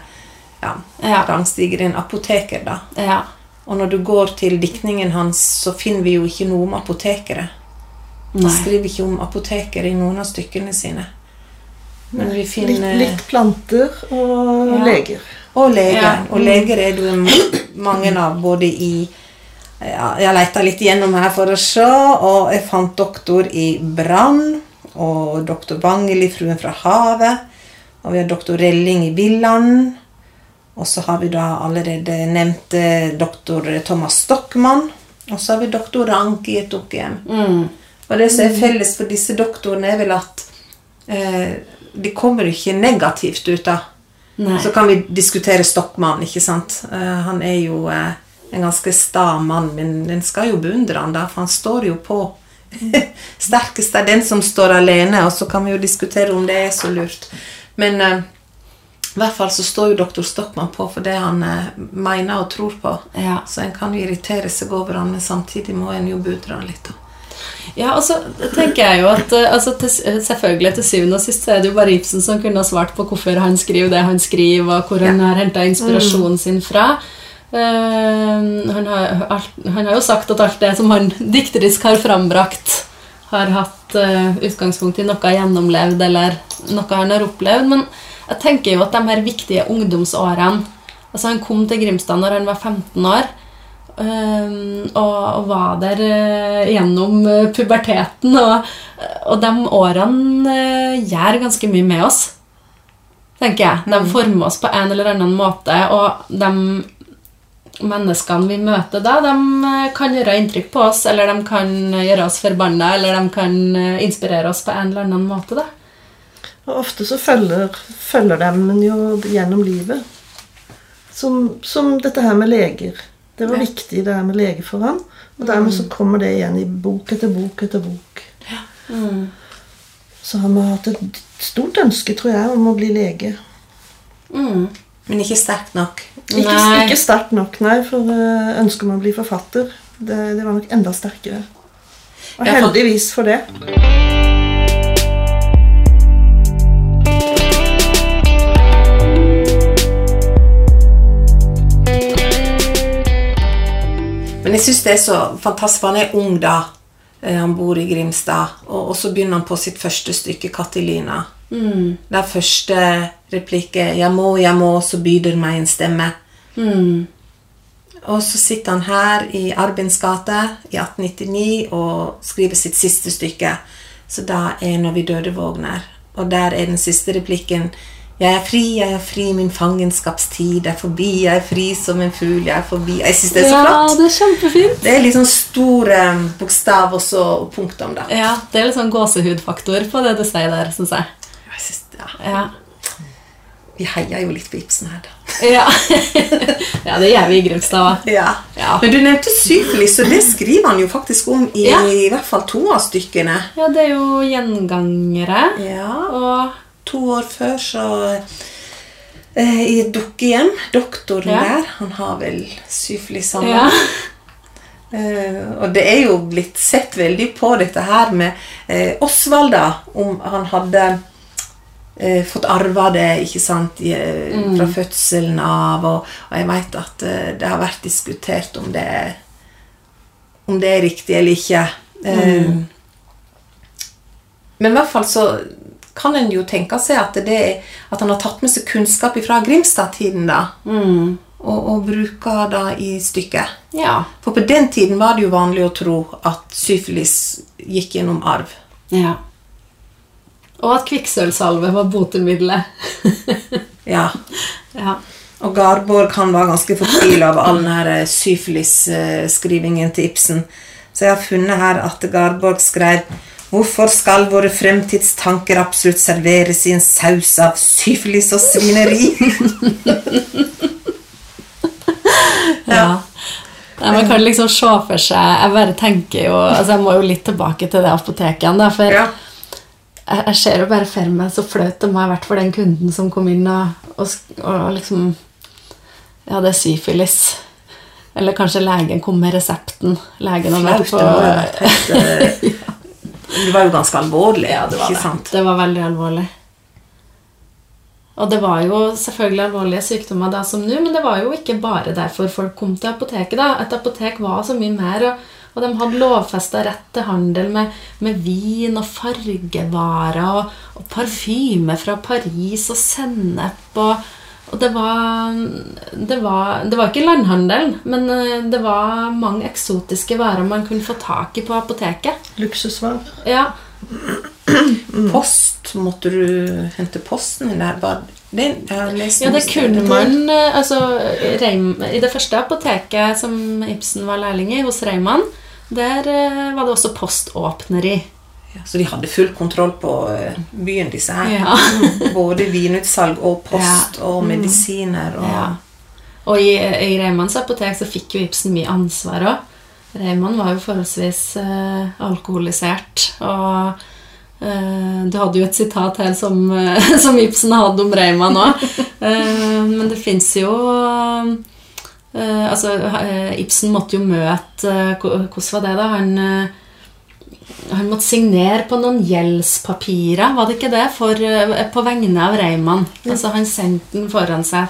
ja, 0.63 0.73
Ja. 1.03 1.23
rangstigen 1.27 1.95
apoteker, 1.95 2.63
da. 2.65 2.79
ja. 2.97 3.21
Og 3.65 3.77
når 3.79 3.89
du 3.93 3.97
går 4.03 4.33
til 4.37 4.57
diktningen 4.59 5.11
hans, 5.11 5.39
så 5.63 5.73
finner 5.73 6.03
vi 6.03 6.17
jo 6.17 6.25
ikke 6.27 6.47
noe 6.49 6.67
om 6.67 6.73
apotekere. 6.77 7.47
Han 8.33 8.49
skriver 8.51 8.89
ikke 8.89 9.05
om 9.05 9.19
apotekere 9.21 9.87
i 9.91 9.95
noen 9.95 10.17
av 10.19 10.25
stykkene 10.25 10.73
sine. 10.73 11.05
Men 12.13 12.29
vi 12.33 12.41
Litt, 12.43 12.49
finner 12.49 12.95
litt 12.97 13.23
planter 13.27 13.89
og 14.11 14.67
Ja. 14.73 14.83
leger. 14.85 15.19
Og 15.55 15.71
leger. 15.73 16.01
Ja. 16.01 16.25
Og 16.31 16.39
leger 16.39 16.77
er 16.77 16.91
det 16.91 17.73
mange 17.75 18.15
av 18.17 18.41
både 18.41 18.65
i 18.65 19.07
ja, 19.81 20.15
Jeg 20.17 20.33
leita 20.33 20.61
litt 20.63 20.79
gjennom 20.79 21.13
her 21.13 21.29
for 21.29 21.45
å 21.45 21.57
se, 21.57 21.83
og 21.83 22.51
jeg 22.53 22.63
fant 22.69 22.95
doktor 22.95 23.47
i 23.51 23.79
brann. 23.79 24.61
Og 24.95 25.45
doktor 25.45 25.77
Bangeli, 25.77 26.25
i 26.25 26.29
'Fruen 26.29 26.59
fra 26.59 26.71
havet'. 26.71 27.39
Og 28.03 28.11
vi 28.13 28.17
har 28.19 28.27
doktor 28.27 28.57
Relling 28.57 29.03
i 29.03 29.11
'Villand'. 29.11 29.93
Og 30.73 30.87
så 30.89 31.03
har 31.05 31.19
vi 31.21 31.29
da 31.33 31.59
allerede 31.61 32.25
nevnte 32.25 33.13
doktor 33.19 33.67
Thomas 33.85 34.23
Stockmann. 34.25 34.87
Og 35.31 35.39
så 35.39 35.53
har 35.53 35.59
vi 35.61 35.67
doktor 35.67 36.09
Rank 36.09 36.47
i 36.49 36.57
et 36.59 36.71
dukkehjem. 36.71 37.19
Mm. 37.29 37.61
Og 38.07 38.17
det 38.17 38.29
som 38.33 38.45
er 38.45 38.57
felles 38.57 38.97
for 38.97 39.09
disse 39.09 39.35
doktorene, 39.37 39.93
er 39.93 40.01
vel 40.01 40.11
at 40.15 40.43
eh, 41.07 41.53
de 41.93 42.11
kommer 42.17 42.49
ikke 42.49 42.73
negativt 42.75 43.47
ut 43.47 43.69
av. 43.71 43.89
Så 44.63 44.69
kan 44.73 44.87
vi 44.87 45.05
diskutere 45.07 45.63
Stockmann, 45.63 46.23
ikke 46.23 46.41
sant. 46.41 46.83
Eh, 46.91 47.17
han 47.27 47.41
er 47.41 47.59
jo 47.61 47.85
eh, 47.89 48.15
en 48.51 48.61
ganske 48.61 48.93
sta 48.93 49.39
mann, 49.39 49.75
men 49.75 50.09
en 50.09 50.21
skal 50.21 50.49
jo 50.49 50.57
beundre 50.61 50.99
han 50.99 51.13
da, 51.13 51.27
for 51.29 51.45
han 51.45 51.51
står 51.51 51.85
jo 51.91 51.95
på. 52.01 52.19
Sterkest 53.47 53.95
er 53.95 54.05
den 54.09 54.25
som 54.25 54.41
står 54.41 54.79
alene, 54.79 55.23
og 55.25 55.33
så 55.33 55.45
kan 55.49 55.65
vi 55.65 55.75
jo 55.75 55.81
diskutere 55.81 56.33
om 56.33 56.47
det 56.49 56.57
er 56.65 56.71
så 56.73 56.89
lurt. 56.89 57.29
Men 57.75 58.01
eh, 58.01 58.25
i 59.13 59.19
hvert 59.21 59.35
fall 59.37 59.51
så 59.53 59.63
står 59.63 59.91
jo 59.91 59.99
doktor 60.01 60.25
Stockmann 60.25 60.71
på 60.73 60.87
for 60.89 61.05
det 61.05 61.13
han 61.21 61.43
eh, 61.45 61.71
mener 61.77 62.41
og 62.41 62.49
tror 62.53 62.73
på. 62.81 62.97
Ja. 63.13 63.43
Så 63.47 63.61
en 63.61 63.73
kan 63.75 63.93
jo 63.93 64.01
irritere 64.01 64.49
seg 64.49 64.73
over 64.73 64.97
han, 64.97 65.11
men 65.13 65.21
samtidig 65.21 65.75
må 65.77 65.91
en 65.93 66.09
jo 66.09 66.17
budre 66.23 66.57
han 66.57 66.65
litt. 66.65 66.89
Ja, 67.77 67.95
og 67.95 68.03
så 68.05 68.19
tenker 68.53 68.83
jeg 68.83 69.01
jo 69.01 69.09
at 69.09 69.33
eh, 69.33 69.49
altså, 69.49 69.75
til, 69.79 69.89
selvfølgelig 70.25 70.73
til 70.77 70.87
syvende 70.87 71.17
og 71.17 71.23
sist 71.23 71.45
så 71.45 71.55
er 71.55 71.61
det 71.61 71.71
jo 71.71 71.77
bare 71.77 71.93
Ibsen 71.93 72.23
som 72.25 72.41
kunne 72.41 72.61
ha 72.61 72.67
svart 72.67 72.93
på 72.97 73.05
hvorfor 73.09 73.39
han 73.41 73.57
skriver 73.57 73.91
det 73.93 74.05
han 74.05 74.21
skriver, 74.21 74.79
og 74.79 74.89
hvor 74.89 75.05
han 75.05 75.21
har 75.23 75.39
henta 75.41 75.65
inspirasjonen 75.69 76.39
sin 76.41 76.61
fra. 76.63 76.95
Uh, 77.53 78.65
han, 78.73 78.87
har, 78.89 79.27
alt, 79.29 79.49
han 79.61 79.85
har 79.85 79.93
jo 79.93 80.01
sagt 80.01 80.31
at 80.33 80.39
alt 80.41 80.55
det 80.57 80.71
som 80.79 80.89
han 80.89 81.11
dikterisk 81.19 81.83
har 81.85 81.99
frambrakt, 82.01 82.79
har 83.29 83.51
hatt 83.53 83.93
uh, 83.93 84.39
utgangspunkt 84.41 84.97
i 84.97 85.05
noe 85.05 85.33
gjennomlevd 85.35 86.01
eller 86.01 86.39
noe 86.73 86.97
han 86.97 87.13
har 87.13 87.25
opplevd. 87.27 87.69
Men 87.69 87.85
jeg 88.29 88.39
tenker 88.41 88.77
jo 88.77 88.85
at 88.85 88.95
de 88.95 89.03
her 89.09 89.21
viktige 89.25 89.67
ungdomsårene 89.71 90.63
Altså 91.13 91.29
Han 91.29 91.43
kom 91.45 91.65
til 91.69 91.81
Grimstad 91.83 92.17
når 92.19 92.39
han 92.39 92.47
var 92.49 92.57
15 92.57 93.05
år. 93.05 93.27
Um, 93.93 94.87
og, 94.97 95.17
og 95.37 95.43
var 95.51 95.75
der 95.77 95.99
eh, 96.01 96.71
gjennom 96.73 97.19
eh, 97.29 97.51
puberteten. 97.53 98.33
Og, 98.39 98.71
og 99.29 99.43
de 99.43 99.51
årene 99.77 100.55
eh, 100.55 101.03
gjør 101.11 101.37
ganske 101.43 101.69
mye 101.69 101.85
med 101.85 102.01
oss. 102.07 102.23
Tenker 103.37 103.67
jeg. 103.67 103.93
De 103.93 104.01
former 104.09 104.47
oss 104.47 104.57
på 104.63 104.71
en 104.73 104.95
eller 104.95 105.11
annen 105.13 105.35
måte. 105.37 105.77
Og 105.93 106.25
de 106.33 106.49
menneskene 107.83 108.49
vi 108.49 108.57
møter 108.61 109.01
da, 109.05 109.19
de 109.21 109.77
kan 109.93 110.17
gjøre 110.17 110.39
inntrykk 110.41 110.73
på 110.73 110.87
oss. 110.87 111.05
Eller 111.13 111.29
de 111.29 111.45
kan 111.45 111.69
gjøre 111.93 112.25
oss 112.25 112.41
forbanna, 112.41 112.95
eller 112.97 113.19
de 113.19 113.33
kan 113.37 113.55
inspirere 114.01 114.49
oss 114.49 114.65
på 114.65 114.73
en 114.73 114.89
eller 114.89 115.05
annen 115.05 115.29
måte. 115.29 115.61
da. 115.61 115.69
Og 116.65 116.77
ofte 116.79 117.05
så 117.05 117.17
følger, 117.19 117.69
følger 117.99 118.37
dem 118.39 118.69
en 118.71 118.83
jo 118.83 118.97
gjennom 119.27 119.63
livet. 119.67 120.03
Som, 121.13 121.59
som 121.61 121.97
dette 122.01 122.21
her 122.23 122.33
med 122.39 122.49
leger. 122.49 122.95
Det 123.37 123.47
var 123.49 123.57
Ja. 123.59 123.65
viktig 123.65 124.03
det 124.05 124.13
her 124.15 124.23
med 124.23 124.35
lege 124.39 124.63
for 124.63 124.79
ham. 124.79 125.01
Og 125.39 125.47
dermed 125.47 125.73
så 125.73 125.83
kommer 125.89 126.19
det 126.21 126.31
igjen 126.37 126.55
i 126.61 126.65
bok 126.65 127.11
etter 127.11 127.27
bok 127.33 127.63
etter 127.65 127.79
bok. 127.83 128.23
Så 130.23 130.37
han 130.39 130.55
har 130.57 130.69
hatt 130.75 130.87
et 130.87 131.19
stort 131.43 131.77
ønske, 131.83 132.15
tror 132.15 132.31
jeg, 132.31 132.49
om 132.55 132.67
å 132.71 132.75
bli 132.77 132.91
lege. 132.95 133.33
Mm. 134.33 134.67
Men 135.09 135.19
ikke 135.19 135.35
sterkt 135.35 135.73
nok. 135.75 135.99
Ikke, 136.31 136.55
ikke 136.85 136.97
sterkt 136.97 137.33
nok, 137.35 137.59
nei, 137.65 137.81
for 137.83 138.07
eh, 138.07 138.53
ønsket 138.61 138.87
om 138.87 138.95
å 138.95 139.01
bli 139.03 139.11
forfatter, 139.13 139.73
det, 139.99 140.21
det 140.37 140.45
var 140.45 140.53
nok 140.55 140.71
enda 140.71 140.93
sterkere. 140.95 141.43
Og 142.39 142.47
Ja, 142.47 142.53
for- 142.53 142.61
heldigvis 142.69 143.11
for 143.13 143.27
det. 143.27 143.41
Men 154.53 154.59
jeg 154.59 154.67
syns 154.67 154.83
det 154.85 154.91
er 154.93 154.99
så 155.01 155.19
fantastisk, 155.41 155.85
han 155.87 155.95
er 155.97 156.11
ung 156.13 156.35
da. 156.37 156.59
Eh, 157.23 157.39
Han 157.41 157.55
bor 157.57 157.77
i 157.81 157.87
Grimstad. 157.89 158.59
Og, 158.67 158.91
og 158.91 158.95
så 158.95 159.09
begynner 159.09 159.39
han 159.39 159.47
på 159.49 159.55
sitt 159.57 159.79
første 159.81 160.13
stykke, 160.13 160.51
'Katilina'. 160.53 161.23
Mm. 161.49 161.97
Der 162.09 162.21
første 162.21 163.09
replikk 163.33 163.75
er 163.75 163.93
'Jeg 163.93 164.11
må, 164.11 164.37
jeg 164.37 164.55
må, 164.55 164.81
så 164.81 164.99
byder 165.01 165.35
meg 165.35 165.57
en 165.57 165.65
stemme'. 165.65 166.11
Mm. 166.55 167.07
Og 168.03 168.23
så 168.23 168.37
sitter 168.37 168.71
han 168.71 168.81
her 168.81 169.25
i 169.33 169.51
Arbins 169.57 169.97
gate 169.97 170.49
i 170.69 170.77
1899 170.77 171.67
og 171.71 172.17
skriver 172.21 172.55
sitt 172.55 172.75
siste 172.75 173.11
stykke. 173.11 173.57
Så 174.07 174.21
da 174.21 174.53
er 174.61 174.77
'Når 174.77 174.91
vi 174.91 175.01
døde 175.01 175.33
vågner'. 175.33 175.81
Og 176.13 176.31
der 176.31 176.53
er 176.53 176.65
den 176.65 176.77
siste 176.77 177.15
replikken 177.15 177.71
'Jeg 178.23 178.37
er 178.37 178.43
fri, 178.47 178.61
jeg 178.77 178.93
er 178.95 179.01
fri, 179.03 179.23
min 179.35 179.49
fangenskapstid 179.51 180.67
er 180.71 180.77
forbi, 180.79 181.25
jeg 181.25 181.41
er 181.41 181.43
fri 181.43 181.65
som 181.75 181.99
en 181.99 182.11
fugl, 182.15 182.45
jeg 182.47 182.55
er 182.55 182.63
forbi'. 182.69 183.01
Jeg 183.01 183.17
syns 183.19 183.33
det 183.35 183.41
er 183.43 183.49
så 183.49 183.57
ja, 183.57 183.63
flott. 183.65 183.97
det 183.99 184.05
er 184.05 184.13
kjempefint. 184.15 184.77
Det 184.85 184.93
er 184.93 185.03
litt 185.03 185.17
store 185.17 185.27
stor 185.33 185.91
eh, 185.91 186.21
bokstav 186.39 186.95
og 186.95 187.03
så 187.03 187.23
punktum, 187.51 187.97
da. 187.97 188.07
Ja, 188.09 188.37
Det 188.53 188.61
er 188.61 188.69
litt 188.69 188.77
sånn 188.79 188.93
gåsehudfaktor 188.93 189.89
på 189.91 190.05
det 190.07 190.15
du 190.21 190.23
sier 190.23 190.47
der, 190.53 190.71
syns 190.71 190.95
jeg. 190.95 191.09
Jeg 191.51 191.65
synes, 191.67 191.83
ja, 191.99 192.07
Ja. 192.23 192.45
vi 193.77 193.89
heier 193.89 194.21
jo 194.23 194.31
litt 194.31 194.49
på 194.51 194.61
Ibsen 194.61 194.87
her, 194.87 195.03
da. 195.03 195.11
Ja. 195.43 195.67
ja, 196.87 196.99
det 197.01 197.11
gjør 197.11 197.27
vi 197.27 197.37
i 197.41 197.45
Grimstad 197.49 197.83
òg. 197.83 198.07
Ja. 198.13 198.29
Ja. 198.55 198.77
Men 198.81 198.91
du 198.93 199.01
nevnte 199.01 199.35
syfilis, 199.35 199.99
og 199.99 200.07
det 200.13 200.23
skriver 200.23 200.69
han 200.69 200.79
jo 200.79 200.87
faktisk 200.87 201.27
om 201.27 201.49
i, 201.53 201.67
i 201.67 202.09
hvert 202.13 202.23
fall 202.23 202.47
to 202.47 202.69
av 202.71 202.79
stykkene. 202.85 203.35
Ja, 203.57 203.67
det 203.73 203.89
er 203.89 203.95
jo 203.97 204.21
gjengangere. 204.23 205.47
Ja, 205.59 205.91
Og 206.13 206.62
To 206.89 206.99
år 207.17 207.27
før 207.29 207.57
så 207.61 207.83
eh, 209.35 209.61
I 209.63 209.79
et 209.85 209.93
dukkehjem. 209.95 210.51
Doktoren 210.73 211.31
Ja. 211.31 211.43
der, 211.43 211.69
han 211.79 211.91
har 211.99 212.17
vel 212.19 212.43
syfilis, 212.69 213.33
han 213.33 213.47
ja. 213.47 213.69
Eh, 214.93 215.39
og 215.57 215.71
det 215.73 215.81
er 215.89 216.03
jo 216.03 216.19
blitt 216.29 216.59
sett 216.61 216.93
veldig 216.99 217.31
på 217.33 217.55
dette 217.57 217.81
her 217.81 218.11
med 218.13 218.35
eh, 218.67 218.91
Osvald, 219.01 219.49
da, 219.55 219.79
om 219.97 220.19
han 220.21 220.45
hadde 220.51 220.83
eh, 221.97 222.21
fått 222.29 222.45
arva 222.45 222.91
det 222.93 223.07
ikke 223.23 223.41
sant, 223.41 223.81
i, 223.81 223.95
mm. 223.95 224.51
fra 224.59 224.67
fødselen 224.75 225.39
av. 225.41 225.87
Og, 225.89 226.13
og 226.29 226.37
jeg 226.37 226.49
vet 226.51 226.77
at 226.83 227.07
det 227.41 227.49
har 227.49 227.63
vært 227.63 227.81
diskutert 227.81 228.61
om 228.61 228.69
det, 228.75 228.85
om 230.45 230.61
det 230.61 230.75
er 230.75 230.85
riktig 230.85 231.17
eller 231.17 231.41
ikke. 231.41 231.65
Eh, 232.05 232.53
Men 234.61 234.71
i 234.71 234.77
hvert 234.77 234.93
fall 234.93 235.09
så 235.09 235.25
kan 235.95 236.15
en 236.15 236.31
jo 236.31 236.43
tenke 236.43 236.79
seg 236.81 236.97
at, 236.97 237.13
det, 237.25 237.61
at 237.91 237.99
han 238.01 238.09
har 238.09 238.19
tatt 238.19 238.41
med 238.41 238.49
seg 238.51 238.65
kunnskap 238.69 239.17
fra 239.25 239.41
Grimstad-tiden. 239.45 240.25
da, 240.27 240.47
Mm. 240.65 241.17
og, 241.43 241.67
og 241.69 241.85
bruker 241.85 242.49
det 242.49 242.79
i 242.79 242.99
stykket. 243.03 243.49
ja. 243.73 244.03
For 244.21 244.31
på 244.31 244.45
den 244.47 244.69
tiden 244.71 244.97
var 244.99 245.15
det 245.15 245.23
jo 245.25 245.29
vanlig 245.29 245.65
å 245.65 245.73
tro 245.75 245.97
at 246.23 246.43
syfilis 246.55 247.41
gikk 247.59 247.95
gjennom 247.99 248.23
arv. 248.23 248.49
Ja. 248.89 249.15
Og 250.63 250.75
at 250.77 250.85
kvikksølvsalve 250.87 251.71
var 251.75 251.83
botemiddelet. 251.91 252.63
Ja. 253.85 254.05
ja. 254.71 254.93
Og 255.43 255.51
Garborg 255.57 256.13
han 256.15 256.29
var 256.31 256.45
ganske 256.47 256.77
fortvila 256.79 257.33
over 257.33 257.41
all 257.43 257.57
denne 257.59 257.73
her 257.81 258.05
syfilis-skrivingen 258.07 259.91
til 259.91 260.05
Ibsen. 260.07 260.43
Så 260.93 261.03
jeg 261.05 261.15
har 261.15 261.23
funnet 261.25 261.59
her 261.59 261.81
at 261.83 262.05
Garborg 262.13 262.61
skrev 262.63 263.01
Hvorfor 263.53 263.91
skal 263.93 264.23
våre 264.31 264.49
fremtidstanker 264.49 265.59
absolutt 265.61 265.99
serveres 266.01 266.63
i 266.65 266.71
en 266.73 266.81
saus 266.81 267.35
av 267.43 267.53
syfilis 267.61 268.31
og 268.33 268.41
svineri? 268.41 269.11
Ja. 272.65 273.01
Nei, 273.79 273.91
man 273.91 274.07
kan 274.07 274.23
liksom 274.23 274.47
se 274.49 274.69
for 274.87 275.01
seg 275.01 275.19
Jeg 275.43 275.51
bare 275.53 275.73
tenker 275.77 276.27
jo 276.29 276.37
altså 276.39 276.71
Jeg 276.77 276.81
må 276.85 276.93
jo 276.95 277.03
litt 277.05 277.23
tilbake 277.27 277.67
til 277.69 277.83
det 277.83 277.91
apoteket 277.91 278.45
igjen, 278.45 278.59
da. 278.61 278.69
For 278.73 278.89
Ja. 278.93 279.03
jeg, 280.07 280.23
jeg 280.29 280.35
ser 280.39 280.63
jo 280.63 280.67
bare 280.71 280.87
for 280.89 281.11
meg 281.19 281.31
så 281.35 281.43
flaut 281.45 281.79
det 281.81 281.89
må 281.91 281.99
ha 282.01 282.07
vært 282.13 282.25
for 282.29 282.39
den 282.39 282.51
kunden 282.55 282.91
som 282.95 283.11
kom 283.13 283.27
inn 283.31 283.45
og, 283.47 283.91
og, 283.97 284.07
og 284.41 284.69
liksom 284.77 285.09
Ja, 286.29 286.39
det 286.39 286.53
er 286.53 286.55
syfilis. 286.55 287.17
Eller 288.15 288.31
kanskje 288.37 288.61
legen 288.63 289.01
kom 289.03 289.17
med 289.19 289.33
resepten. 289.35 289.97
Legen 290.23 290.53
har 290.55 290.63
vært 290.63 290.89
på 290.89 290.99
det 293.33 293.51
var 293.53 293.67
jo 293.67 293.73
ganske 293.73 293.99
alvorlig. 293.99 294.49
Ja, 294.51 294.67
det 294.69 294.79
var 294.79 294.89
det. 294.93 295.31
Det 295.31 295.43
var 295.43 295.59
veldig 295.59 295.83
alvorlig. 295.89 296.25
Og 298.13 298.29
det 298.29 298.39
var 298.43 298.61
jo 298.61 298.79
selvfølgelig 298.97 299.43
alvorlige 299.47 299.85
sykdommer 299.87 300.33
da 300.33 300.43
som 300.45 300.61
nå, 300.61 300.75
men 300.83 300.93
det 300.93 301.01
var 301.01 301.23
jo 301.23 301.31
ikke 301.33 301.57
bare 301.61 301.95
derfor 301.97 302.29
folk 302.29 302.53
kom 302.59 302.75
til 302.77 302.91
apoteket. 302.91 303.37
da. 303.39 303.55
Et 303.63 303.73
apotek 303.73 304.19
var 304.21 304.43
så 304.45 304.53
mye 304.57 304.75
mer, 304.75 305.05
og, 305.09 305.31
og 305.53 305.65
de 305.65 305.71
hadde 305.79 306.01
lovfesta 306.01 306.61
rett 306.67 306.83
til 306.93 307.07
handel 307.09 307.49
med, 307.53 307.73
med 308.05 308.21
vin 308.21 308.77
og 308.77 308.85
fargevarer 308.85 310.21
og, 310.43 310.59
og 310.77 310.85
parfyme 310.93 311.77
fra 311.81 311.97
Paris 312.05 312.69
og 312.69 312.77
sennep 312.77 313.81
og 313.81 314.11
og 314.51 314.59
det 314.59 314.69
var, 314.73 315.33
det 315.93 316.17
var 316.21 316.65
Det 316.69 316.77
var 316.77 316.91
ikke 316.91 317.05
landhandel, 317.05 317.77
men 317.83 318.09
eh, 318.09 318.43
det 318.51 318.59
var 318.61 319.11
mange 319.15 319.47
eksotiske 319.49 320.17
varer 320.19 320.45
man 320.45 320.67
kunne 320.67 320.83
få 320.83 320.97
tak 321.01 321.37
i 321.37 321.45
på 321.47 321.55
apoteket. 321.57 322.33
Luksusvarer. 322.37 323.13
Ja, 323.25 323.51
Post 325.11 325.73
Måtte 325.75 326.09
du 326.09 326.69
hente 326.77 326.99
posten 326.99 327.49
Eller? 327.51 327.79
Var 327.81 328.03
det, 328.29 328.47
jeg 328.69 328.79
har 328.79 328.95
lest 328.97 329.21
Ja, 329.21 329.31
det 329.33 329.43
kunne 329.49 329.83
man 329.87 330.29
eh, 330.29 330.57
altså, 330.57 330.79
Reim, 331.41 331.75
I 331.85 331.99
det 332.01 332.11
første 332.13 332.39
apoteket 332.39 333.19
som 333.19 333.63
Ibsen 333.67 334.07
var 334.07 334.21
lærling 334.21 334.53
i, 334.55 334.63
hos 334.65 334.81
Reimann, 334.87 335.21
der 335.69 336.07
eh, 336.09 336.55
var 336.55 336.65
det 336.65 336.73
også 336.73 336.93
poståpneri. 336.97 337.99
Ja, 338.53 338.61
så 338.65 338.77
de 338.77 338.85
hadde 338.85 339.09
full 339.09 339.31
kontroll 339.33 339.71
på 339.81 339.93
eh, 340.13 340.35
byen, 340.51 340.91
disse 340.93 341.13
her. 341.17 341.31
Ja. 341.39 341.57
Mm, 341.57 342.13
Både 342.19 342.45
vinutsalg 342.53 343.21
og 343.21 343.41
post 343.47 344.01
og 344.01 344.23
medisiner 344.29 345.17
og 345.19 345.29
Ja. 345.29 345.45
Og 346.23 346.39
i, 346.39 346.53
i 346.55 346.93
Reimanns 346.95 347.35
apotek 347.35 347.75
så 347.75 347.83
fikk 347.83 348.15
jo 348.15 348.21
Ibsen 348.23 348.53
mye 348.55 348.69
ansvar 348.71 349.25
òg. 349.27 349.49
Reimann 349.99 350.37
var 350.39 350.53
jo 350.53 350.61
forholdsvis 350.63 351.21
uh, 351.37 351.89
alkoholisert. 352.01 353.09
Og 353.21 353.81
uh, 354.41 355.01
du 355.03 355.17
hadde 355.19 355.41
jo 355.41 355.45
et 355.45 355.57
sitat 355.57 355.99
her 356.01 356.13
som, 356.17 356.39
uh, 356.49 356.89
som 357.03 357.19
Ibsen 357.19 357.53
hadde 357.53 357.83
om 357.83 357.91
Reimann 357.93 358.39
òg. 358.39 358.63
Men 359.03 359.89
det 359.91 359.99
fins 359.99 360.29
jo 360.39 360.53
Altså, 362.13 362.75
Ibsen 363.41 363.71
måtte 363.73 363.97
jo 363.97 364.05
møte 364.05 364.73
Hvordan 365.01 365.47
var 365.49 365.63
det, 365.65 365.71
da? 365.75 365.87
Han 365.97 366.11
han 367.71 367.89
måtte 367.89 368.05
signere 368.05 368.63
på 368.69 368.79
noen 368.81 369.01
gjeldspapirer, 369.07 370.33
var 370.37 370.47
det 370.47 370.57
ikke 370.57 370.71
det? 370.73 370.87
For, 370.95 371.13
eh, 371.17 371.55
på 371.73 371.85
vegne 371.85 372.27
av 372.27 372.37
Reimann. 372.39 372.85
Altså, 373.05 373.33
han 373.35 373.45
sendte 373.49 373.97
den 373.97 374.09
foran 374.11 374.45
seg. 374.47 374.67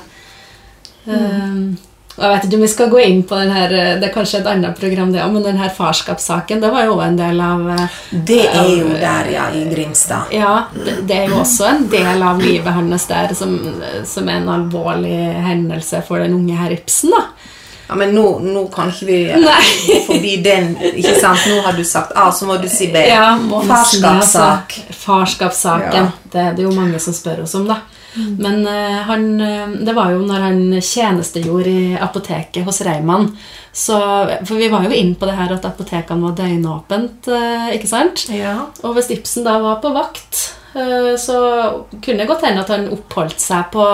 Um, 1.06 1.76
og 2.14 2.22
jeg 2.22 2.32
vet 2.32 2.44
ikke 2.46 2.58
om 2.60 2.64
vi 2.64 2.70
skal 2.72 2.92
gå 2.92 3.00
inn 3.02 3.22
på 3.26 3.38
den 3.42 3.50
her 3.52 3.72
eh, 3.74 3.88
Det 4.00 4.06
er 4.08 4.14
kanskje 4.14 4.40
et 4.40 4.48
annet 4.48 4.78
program, 4.78 5.10
det 5.12 5.24
men 5.34 5.44
den 5.44 5.58
her 5.58 5.72
farskapssaken 5.74 6.62
det 6.62 6.70
var 6.72 6.86
jo 6.86 7.00
en 7.02 7.18
del 7.18 7.42
av 7.42 7.64
eh, 7.74 7.96
Det 8.30 8.44
er 8.46 8.70
jo 8.70 8.92
der, 9.02 9.32
ja, 9.34 9.48
i 9.50 9.64
Grimstad. 9.72 10.30
Ja, 10.32 10.68
det, 10.78 11.00
det 11.10 11.18
er 11.18 11.34
jo 11.34 11.40
også 11.42 11.66
en 11.72 11.88
del 11.92 12.22
av 12.24 12.42
livet 12.44 12.78
hans 12.78 13.08
der 13.10 13.34
som, 13.38 13.58
som 14.06 14.30
er 14.30 14.44
en 14.44 14.52
alvorlig 14.54 15.18
hendelse 15.48 16.04
for 16.06 16.22
den 16.22 16.38
unge 16.38 16.60
herr 16.60 16.76
Ibsen, 16.78 17.16
da. 17.18 17.26
Ja, 17.93 17.97
Men 18.01 18.15
nå, 18.17 18.25
nå 18.41 18.65
kan 18.73 18.89
ikke 18.89 19.06
vi 19.06 19.17
eh, 19.29 19.49
gå 19.86 19.97
forbi 20.10 20.38
den. 20.41 20.71
ikke 20.82 21.13
sant? 21.21 21.45
Nå 21.49 21.62
har 21.62 21.77
du 21.77 21.84
sagt 21.86 22.15
A, 22.17 22.32
så 22.34 22.49
må 22.49 22.58
du 22.58 22.65
si 22.71 22.89
B. 22.93 23.03
Ja, 23.06 23.36
det, 23.38 23.62
Farskapssak. 23.69 24.77
altså. 24.79 24.97
Farskapssaken. 25.03 26.08
Ja. 26.10 26.32
Det 26.34 26.45
er 26.47 26.63
jo 26.65 26.73
mange 26.73 27.01
som 27.03 27.13
spør 27.13 27.43
oss 27.45 27.53
om, 27.60 27.69
da. 27.69 27.84
Men 28.15 28.67
uh, 28.67 29.01
han, 29.08 29.41
eh, 29.41 29.69
det 29.86 29.93
var 29.97 30.12
jo 30.13 30.21
når 30.25 30.43
han 30.47 30.60
tjenestegjorde 30.82 31.69
i 31.69 31.93
apoteket 31.97 32.65
hos 32.65 32.82
Reimann. 32.86 33.32
Så, 33.73 33.97
for 34.45 34.58
vi 34.62 34.69
var 34.69 34.86
jo 34.86 34.93
inne 34.93 35.17
på 35.17 35.29
det 35.29 35.38
her 35.38 35.56
at 35.56 35.65
apotekene 35.65 36.21
var 36.27 36.36
døgnåpent, 36.38 37.29
uh, 37.29 37.69
ikke 37.73 37.89
sant? 37.89 38.27
Ja. 38.34 38.58
Og 38.84 38.97
hvis 38.97 39.10
Ibsen 39.15 39.47
da 39.47 39.58
var 39.62 39.82
på 39.82 39.93
vakt, 39.95 40.43
så 40.74 41.38
kunne 42.02 42.24
det 42.24 42.30
godt 42.30 42.48
hende 42.48 42.64
at 42.64 42.72
han 42.74 42.90
oppholdt 42.94 43.42
seg 43.42 43.70
på, 43.74 43.86